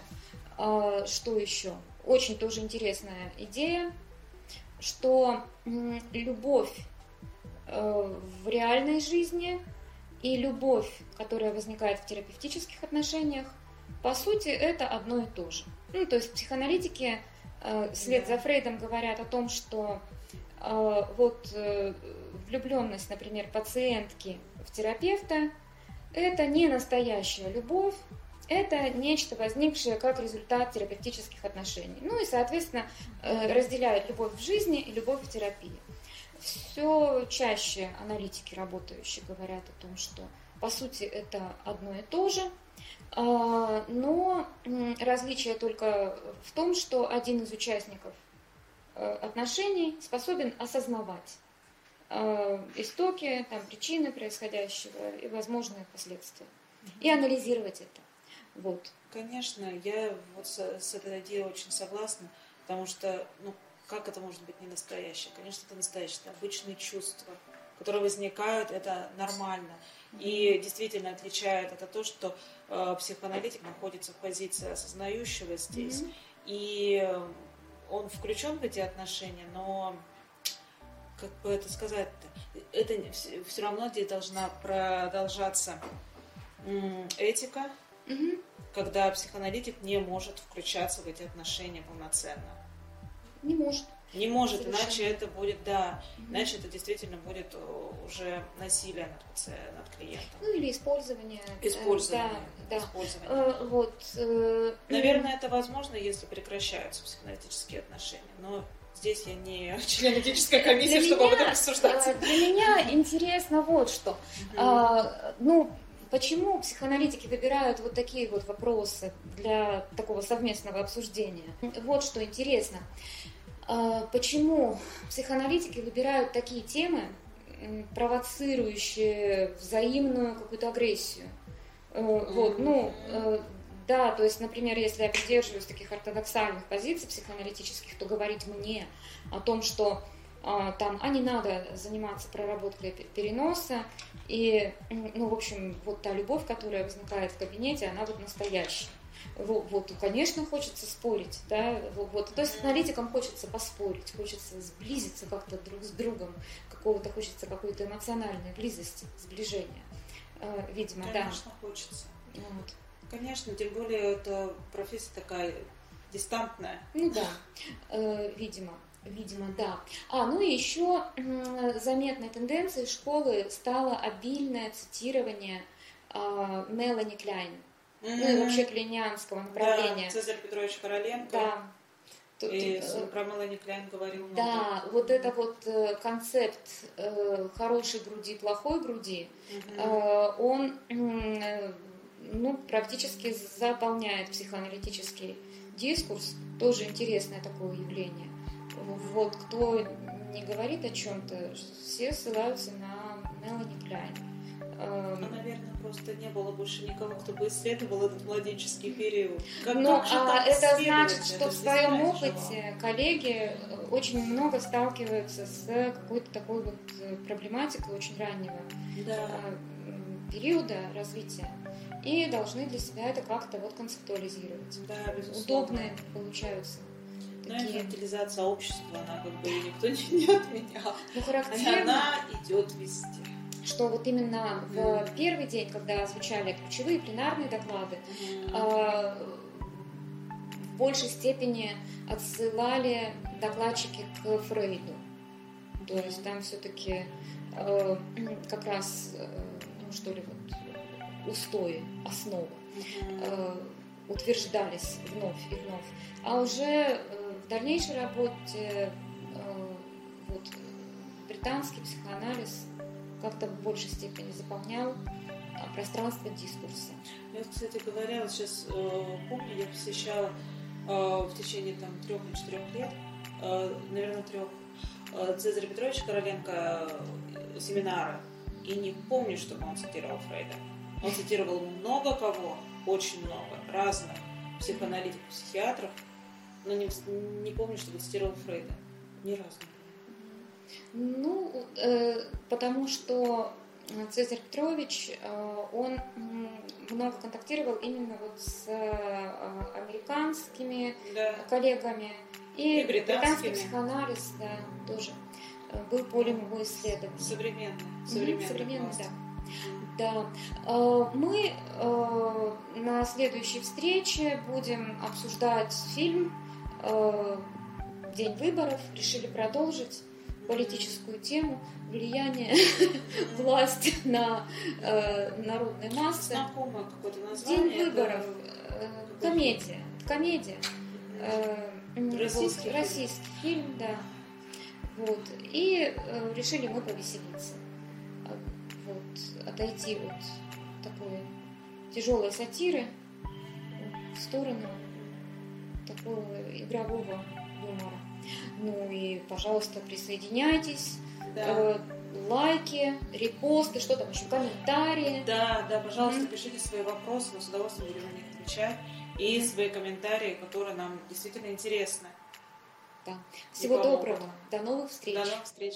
что 0.55 1.37
еще? 1.37 1.73
Очень 2.05 2.37
тоже 2.37 2.61
интересная 2.61 3.33
идея, 3.37 3.91
что 4.79 5.43
любовь 5.65 6.71
в 7.67 8.47
реальной 8.47 8.99
жизни 8.99 9.59
и 10.21 10.37
любовь, 10.37 10.89
которая 11.17 11.53
возникает 11.53 11.99
в 11.99 12.05
терапевтических 12.05 12.81
отношениях, 12.83 13.47
по 14.01 14.15
сути, 14.15 14.49
это 14.49 14.87
одно 14.87 15.19
и 15.19 15.25
то 15.25 15.49
же. 15.51 15.65
Ну, 15.93 16.05
то 16.05 16.15
есть 16.15 16.33
психоаналитики 16.33 17.19
э, 17.61 17.89
вслед 17.93 18.27
за 18.27 18.37
Фрейдом 18.37 18.77
говорят 18.77 19.19
о 19.19 19.25
том, 19.25 19.49
что 19.49 19.99
э, 20.59 21.01
вот 21.17 21.55
влюбленность, 22.47 23.09
например, 23.09 23.47
пациентки 23.51 24.39
в 24.65 24.71
терапевта, 24.71 25.49
это 26.13 26.45
не 26.47 26.67
настоящая 26.67 27.51
любовь, 27.51 27.95
это 28.49 28.89
нечто 28.89 29.35
возникшее 29.35 29.95
как 29.95 30.19
результат 30.19 30.71
терапевтических 30.71 31.43
отношений. 31.43 31.97
Ну 32.01 32.21
и, 32.21 32.25
соответственно, 32.25 32.85
разделяют 33.21 34.09
любовь 34.09 34.33
в 34.33 34.41
жизни 34.41 34.81
и 34.81 34.91
любовь 34.91 35.21
в 35.21 35.29
терапии 35.29 35.71
все 36.43 37.25
чаще 37.29 37.89
аналитики 38.01 38.53
работающие 38.53 39.23
говорят 39.25 39.63
о 39.69 39.81
том, 39.81 39.95
что 39.95 40.21
по 40.59 40.69
сути 40.69 41.03
это 41.03 41.55
одно 41.63 41.93
и 41.93 42.01
то 42.01 42.27
же, 42.29 42.41
а, 43.11 43.85
но 43.87 44.45
различие 44.99 45.55
только 45.55 46.19
в 46.43 46.51
том, 46.51 46.75
что 46.75 47.09
один 47.09 47.43
из 47.43 47.51
участников 47.51 48.13
э, 48.95 49.13
отношений 49.21 49.97
способен 50.01 50.53
осознавать 50.59 51.37
э, 52.09 52.59
истоки, 52.75 53.45
там, 53.49 53.61
причины 53.67 54.11
происходящего 54.11 55.15
и 55.17 55.27
возможные 55.27 55.85
последствия. 55.91 56.47
И 56.99 57.09
анализировать 57.09 57.79
это. 57.81 58.01
Вот. 58.55 58.91
Конечно, 59.11 59.65
я 59.83 60.13
вот 60.35 60.47
с, 60.47 60.59
с 60.59 60.95
этой 60.95 61.19
идеей 61.21 61.43
очень 61.43 61.71
согласна, 61.71 62.27
потому 62.63 62.85
что 62.85 63.25
ну, 63.43 63.53
как 63.87 64.07
это 64.07 64.19
может 64.19 64.41
быть 64.43 64.59
не 64.61 64.67
настоящее? 64.67 65.33
Конечно, 65.35 65.63
это 65.67 65.75
настоящее, 65.75 66.19
это 66.25 66.37
обычные 66.37 66.75
чувства, 66.75 67.33
которые 67.79 68.01
возникают, 68.01 68.71
это 68.71 69.09
нормально. 69.17 69.73
И 70.19 70.59
действительно 70.63 71.09
отличает 71.09 71.71
это 71.73 71.87
то, 71.87 72.03
что 72.03 72.35
э, 72.69 72.95
психоаналитик 72.99 73.63
находится 73.63 74.11
в 74.13 74.15
позиции 74.17 74.71
осознающего 74.71 75.57
здесь, 75.57 76.01
mm-hmm. 76.01 76.13
и 76.45 77.23
он 77.89 78.09
включен 78.09 78.57
в 78.57 78.63
эти 78.63 78.79
отношения, 78.79 79.45
но 79.53 79.95
как 81.19 81.31
бы 81.41 81.51
это 81.51 81.71
сказать-то, 81.71 82.59
это 82.71 82.93
все 83.45 83.61
равно 83.61 83.87
здесь 83.89 84.07
должна 84.07 84.49
продолжаться 84.61 85.79
этика, 87.17 87.69
угу. 88.07 88.41
когда 88.73 89.09
психоаналитик 89.11 89.81
не 89.81 89.99
может 89.99 90.39
включаться 90.39 91.01
в 91.01 91.07
эти 91.07 91.23
отношения 91.23 91.81
полноценно. 91.81 92.62
Не 93.43 93.55
может. 93.55 93.85
Не 94.13 94.27
может, 94.27 94.61
Совершенно. 94.61 94.83
иначе 94.83 95.03
это 95.05 95.27
будет, 95.27 95.63
да, 95.63 96.03
угу. 96.19 96.27
иначе 96.29 96.57
это 96.57 96.67
действительно 96.67 97.17
будет 97.17 97.47
э, 97.53 97.91
уже 98.05 98.43
насилие 98.59 99.07
над, 99.07 99.75
над 99.75 99.95
клиентом. 99.95 100.29
Ну 100.41 100.53
или 100.53 100.71
использование. 100.71 101.41
Использование. 101.63 102.29
Да, 102.69 102.77
использование. 102.77 103.29
Э, 103.29 103.65
вот. 103.65 103.93
Э, 104.15 104.75
Наверное, 104.89 105.35
это 105.35 105.49
возможно, 105.49 105.95
если 105.95 106.27
прекращаются 106.27 107.03
психоаналитические 107.03 107.79
отношения, 107.79 108.21
но 108.39 108.63
здесь 108.95 109.23
я 109.25 109.33
не 109.33 109.79
член 109.87 110.19
этической 110.19 110.61
комиссии, 110.61 110.99
для 110.99 111.07
чтобы 111.07 111.23
меня, 111.23 111.27
об 111.29 111.33
этом 111.33 111.51
рассуждать. 111.51 112.07
Э, 112.07 112.13
для 112.13 112.37
меня 112.37 112.91
интересно 112.91 113.61
вот 113.61 113.89
что. 113.89 114.15
А, 114.55 115.33
ну, 115.39 115.71
Почему 116.13 116.59
психоаналитики 116.59 117.25
выбирают 117.25 117.79
вот 117.79 117.95
такие 117.95 118.29
вот 118.29 118.47
вопросы 118.47 119.11
для 119.35 119.87
такого 119.97 120.21
совместного 120.21 120.81
обсуждения? 120.81 121.51
Вот 121.81 122.03
что 122.03 122.23
интересно. 122.23 122.77
А, 123.67 124.01
почему 124.11 124.77
психоаналитики 125.09 125.79
выбирают 125.79 126.31
такие 126.31 126.61
темы, 126.61 127.03
провоцирующие 127.95 129.53
взаимную 129.59 130.35
какую-то 130.35 130.69
агрессию? 130.69 131.27
Э, 131.91 132.01
вот, 132.01 132.59
ну, 132.59 132.93
э, 133.07 133.39
да, 133.87 134.11
то 134.11 134.23
есть, 134.23 134.39
например, 134.39 134.77
если 134.77 135.03
я 135.03 135.09
придерживаюсь 135.09 135.65
таких 135.65 135.91
ортодоксальных 135.91 136.65
позиций 136.65 137.07
психоаналитических, 137.07 137.97
то 137.97 138.05
говорить 138.05 138.47
мне 138.47 138.85
о 139.31 139.39
том, 139.39 139.61
что 139.61 140.03
а, 140.45 140.73
там, 140.73 140.99
а 141.01 141.07
не 141.07 141.21
надо 141.21 141.65
заниматься 141.73 142.27
проработкой 142.29 142.91
переноса, 142.91 143.83
и, 144.27 144.73
ну, 144.89 145.29
в 145.29 145.33
общем, 145.33 145.75
вот 145.85 146.01
та 146.01 146.11
любовь, 146.11 146.45
которая 146.45 146.83
возникает 146.83 147.31
в 147.31 147.37
кабинете, 147.37 147.87
она 147.87 148.05
вот 148.05 148.19
настоящая. 148.19 148.89
Вот, 149.37 149.91
конечно, 149.99 150.45
хочется 150.45 150.85
спорить, 150.85 151.39
да, 151.49 151.81
вот, 151.95 152.33
то 152.33 152.41
есть 152.41 152.63
аналитикам 152.63 153.09
хочется 153.09 153.47
поспорить, 153.47 154.13
хочется 154.15 154.61
сблизиться 154.61 155.25
как-то 155.25 155.57
друг 155.57 155.83
с 155.83 155.89
другом, 155.89 156.33
какого-то 156.69 157.09
хочется 157.09 157.47
какой-то 157.47 157.85
эмоциональной 157.85 158.53
близости, 158.55 159.05
сближения, 159.17 159.83
э, 160.39 160.67
видимо, 160.73 161.03
конечно, 161.03 161.13
да. 161.13 161.19
Конечно, 161.21 161.51
хочется. 161.61 162.05
Вот. 162.35 162.73
Конечно, 163.09 163.55
тем 163.55 163.73
более 163.73 164.13
это 164.13 164.53
профессия 164.71 165.11
такая 165.15 165.53
дистантная. 166.11 166.79
Ну 166.93 167.11
да, 167.11 167.27
э, 167.89 168.31
видимо. 168.35 168.73
Видимо, 169.05 169.47
да. 169.57 169.81
А, 170.09 170.25
ну 170.25 170.39
и 170.39 170.53
еще 170.53 171.03
заметной 171.81 172.29
тенденцией 172.29 172.87
школы 172.87 173.47
стало 173.49 173.97
обильное 173.97 174.71
цитирование 174.71 175.61
э, 176.13 176.65
Мелани 176.69 177.15
Кляйн, 177.15 177.51
mm-hmm. 178.03 178.17
ну 178.17 178.29
и 178.29 178.39
вообще 178.41 178.65
клинианского 178.65 179.39
направления. 179.41 180.05
Да, 180.05 180.11
Цезарь 180.11 180.37
Петрович 180.37 180.77
Короленко. 180.77 181.31
Да. 181.31 181.67
Тут, 182.39 182.51
и 182.51 182.81
э, 182.83 183.07
про 183.07 183.23
Мелани 183.23 183.55
Кляйн 183.55 183.87
говорил 183.89 184.27
много. 184.27 184.35
Да, 184.35 184.85
вот 184.91 185.09
это 185.09 185.31
вот 185.31 185.57
э, 185.65 185.95
концепт 186.01 186.59
э, 186.97 187.49
хорошей 187.55 188.01
груди, 188.01 188.35
плохой 188.35 188.81
груди, 188.81 189.29
mm-hmm. 189.51 189.77
э, 189.77 190.41
он 190.41 190.79
э, 190.89 191.71
ну, 192.33 192.57
практически 192.69 193.33
заполняет 193.57 194.29
психоаналитический 194.29 195.37
дискурс. 195.77 196.35
Тоже 196.59 196.83
интересное 196.83 197.41
такое 197.41 197.73
явление 197.73 198.33
вот 199.13 199.35
кто 199.35 199.85
не 200.31 200.43
говорит 200.43 200.83
о 200.85 200.89
чем-то, 200.89 201.53
все 201.55 202.11
ссылаются 202.11 202.71
на 202.71 203.31
Мелани 203.45 203.79
Кляйн. 203.85 204.32
Ну, 204.87 205.27
наверное, 205.29 205.73
просто 205.81 206.15
не 206.15 206.29
было 206.29 206.51
больше 206.51 206.83
никого, 206.83 207.15
кто 207.15 207.33
бы 207.33 207.47
исследовал 207.47 208.07
этот 208.07 208.23
младенческий 208.25 208.91
период. 208.91 209.41
Как, 209.63 209.75
ну, 209.75 209.99
как 209.99 210.11
а 210.11 210.45
это 210.45 210.81
значит, 210.81 211.25
что 211.25 211.49
в 211.49 211.53
своем 211.53 212.01
опыте 212.01 212.75
коллеги 212.79 213.51
э, 213.51 213.87
очень 213.91 214.23
много 214.23 214.59
сталкиваются 214.59 215.45
с 215.45 215.65
какой-то 215.93 216.31
такой 216.31 216.63
вот 216.63 216.75
э, 217.01 217.15
проблематикой 217.27 217.95
очень 217.95 218.17
раннего 218.17 218.57
да. 219.05 219.27
Э, 219.87 220.31
периода 220.31 220.75
развития 220.95 221.49
и 222.03 222.25
должны 222.27 222.65
для 222.65 222.79
себя 222.79 223.09
это 223.09 223.21
как-то 223.21 223.57
вот 223.59 223.73
концептуализировать. 223.73 224.79
Да, 224.87 225.13
безусловно. 225.13 225.41
Удобные 225.41 225.93
получаются. 226.13 226.79
Но 227.45 227.57
такие... 227.57 227.81
инфантилизация 227.81 228.43
общества, 228.43 228.85
она 228.93 229.21
как 229.21 229.41
бы 229.41 229.49
никто 229.49 229.87
не, 229.87 230.25
не 230.25 230.35
отменял. 230.35 230.95
Ну, 231.15 231.21
характерно. 231.21 231.81
Она 231.81 232.15
идет 232.41 232.73
везде. 232.75 233.23
Что 233.63 233.87
вот 233.87 234.05
именно 234.07 234.63
в 234.69 235.15
первый 235.15 235.47
день, 235.47 235.69
когда 235.69 236.05
звучали 236.05 236.53
ключевые 236.53 236.99
пленарные 236.99 237.47
доклады, 237.47 237.97
э, 238.53 239.15
в 240.73 240.77
большей 240.77 241.07
степени 241.07 241.71
отсылали 242.09 243.13
докладчики 243.39 244.05
к 244.21 244.37
Фрейду. 244.39 244.93
То 245.87 245.95
есть 245.95 246.23
там 246.23 246.41
все-таки 246.41 247.05
э, 247.55 247.97
как 248.49 248.65
раз, 248.65 249.15
э, 249.17 249.27
ну 249.85 249.91
что 249.91 250.11
ли, 250.11 250.23
вот 250.27 251.31
устои, 251.31 251.83
основы 252.05 252.47
э, 253.21 253.55
утверждались 254.07 254.97
вновь 255.13 255.51
и 255.51 255.55
вновь. 255.55 255.85
А 256.23 256.41
уже 256.41 256.63
э, 256.63 257.33
в 257.45 257.47
дальнейшей 257.47 257.99
работе 257.99 258.91
э, 259.35 259.67
вот, 260.27 260.49
британский 261.27 261.81
психоанализ 261.81 262.65
как-то 263.23 263.47
в 263.47 263.61
большей 263.61 263.89
степени 263.89 264.31
заполнял 264.33 264.93
а, 265.55 265.73
пространство 265.73 266.29
дискурса. 266.29 266.91
Я, 267.33 267.41
кстати 267.43 267.81
говоря, 267.83 268.21
вот 268.21 268.31
сейчас 268.31 268.67
э, 268.69 269.17
помню, 269.29 269.55
я 269.55 269.65
посещала 269.65 270.29
э, 270.29 270.91
в 270.91 271.33
течение 271.37 271.75
там 271.75 271.89
трех 272.05 272.21
или 272.25 272.35
четырех 272.35 272.75
лет, 272.75 272.89
э, 273.41 273.79
наверное, 273.91 274.23
трех, 274.23 274.49
э, 275.13 275.37
Цезаря 275.39 275.67
Петровича 275.67 276.05
Короленко 276.05 276.51
э, 276.51 277.59
семинары, 277.61 278.19
и 278.65 278.75
не 278.75 278.91
помню, 278.91 279.37
чтобы 279.37 279.65
он 279.65 279.77
цитировал 279.77 280.17
Фрейда. 280.27 280.55
Он 281.01 281.11
цитировал 281.11 281.61
много 281.61 282.15
кого, 282.15 282.57
очень 282.85 283.25
много, 283.25 283.57
разных 283.71 284.17
психоаналитиков, 284.59 285.21
психиатров, 285.29 285.91
но 286.65 286.73
не, 286.73 286.89
не 287.41 287.51
помню, 287.51 287.77
чтобы 287.77 287.99
цитировал 287.99 288.35
Фрейда. 288.45 288.73
Ни 289.23 289.31
разу. 289.31 289.57
Ну, 290.93 291.51
э, 291.77 292.19
потому 292.49 292.87
что 292.87 293.51
Цезарь 294.11 294.39
Петрович, 294.39 295.11
э, 295.21 295.65
он 295.73 295.99
много 296.89 297.15
контактировал 297.17 297.75
именно 297.75 298.15
вот 298.21 298.39
с 298.39 298.67
э, 298.67 299.71
американскими 299.75 300.95
да. 301.15 301.33
коллегами. 301.49 302.11
И, 302.57 302.81
и 302.81 302.85
британский 302.85 303.49
психоанализ, 303.49 304.33
да, 304.39 304.93
тоже 304.93 305.11
э, 305.71 305.83
был 305.89 306.05
полем 306.05 306.45
его 306.45 306.61
исследований. 306.61 307.19
Современный. 307.19 308.07
Современный, 308.07 308.47
современный 308.47 308.91
да. 308.97 309.05
Да. 309.97 310.25
Э, 310.67 311.05
мы 311.15 311.51
э, 311.51 312.55
на 312.75 313.03
следующей 313.05 313.61
встрече 313.61 314.39
будем 314.47 314.97
обсуждать 315.03 315.73
фильм 315.95 316.31
Э, 316.83 317.37
день 318.13 318.35
выборов, 318.35 318.79
решили 318.93 319.25
продолжить 319.25 320.03
политическую 320.47 321.19
тему 321.19 321.59
влияние 321.89 322.55
власти 323.37 323.93
на 324.05 324.45
э, 324.81 325.41
народные 325.41 325.91
массы. 325.91 326.33
Знакомое 326.33 326.83
какое-то 326.85 327.19
название. 327.19 327.69
День 327.69 327.85
выборов. 327.85 328.25
Э, 328.69 328.87
комедия. 329.21 329.79
Комедия. 330.07 330.57
Э, 331.19 331.69
российский, 331.95 332.69
вот, 332.69 332.77
российский 332.77 333.27
фильм, 333.41 333.77
да. 333.77 333.95
Вот. 334.97 335.21
И 335.51 335.93
э, 335.95 336.33
решили 336.35 336.67
мы 336.67 336.81
повеселиться. 336.81 337.53
Вот. 338.85 339.47
Отойти 339.47 339.95
от 339.95 340.83
такой 340.83 341.19
тяжелой 341.93 342.31
сатиры 342.31 342.85
в 344.15 344.21
сторону 344.21 344.67
такого 345.87 346.25
игрового 346.51 347.23
юмора. 347.61 348.12
Ну 348.59 348.89
и, 348.91 349.19
пожалуйста, 349.29 349.79
присоединяйтесь. 349.79 350.97
Да. 351.35 351.43
Э, 351.47 351.79
лайки, 352.29 352.99
репосты, 353.11 353.79
что 353.79 353.97
там 353.97 354.09
еще, 354.11 354.25
комментарии. 354.25 355.23
Да, 355.25 355.65
да, 355.69 355.79
пожалуйста, 355.79 356.21
mm-hmm. 356.21 356.27
пишите 356.27 356.59
свои 356.59 356.81
вопросы, 356.81 357.31
мы 357.33 357.41
с 357.41 357.47
удовольствием 357.47 357.91
будем 357.91 358.07
на 358.07 358.13
них 358.13 358.25
отвечать. 358.33 358.77
И 359.19 359.41
свои 359.41 359.69
комментарии, 359.69 360.35
которые 360.35 360.75
нам 360.75 360.99
действительно 361.09 361.47
интересны. 361.47 362.07
Да. 363.05 363.17
Всего 363.51 363.81
доброго. 363.81 364.29
До 364.49 364.61
новых 364.61 364.89
встреч. 364.89 365.15
До 365.15 365.25
новых 365.25 365.43
встреч. 365.43 365.73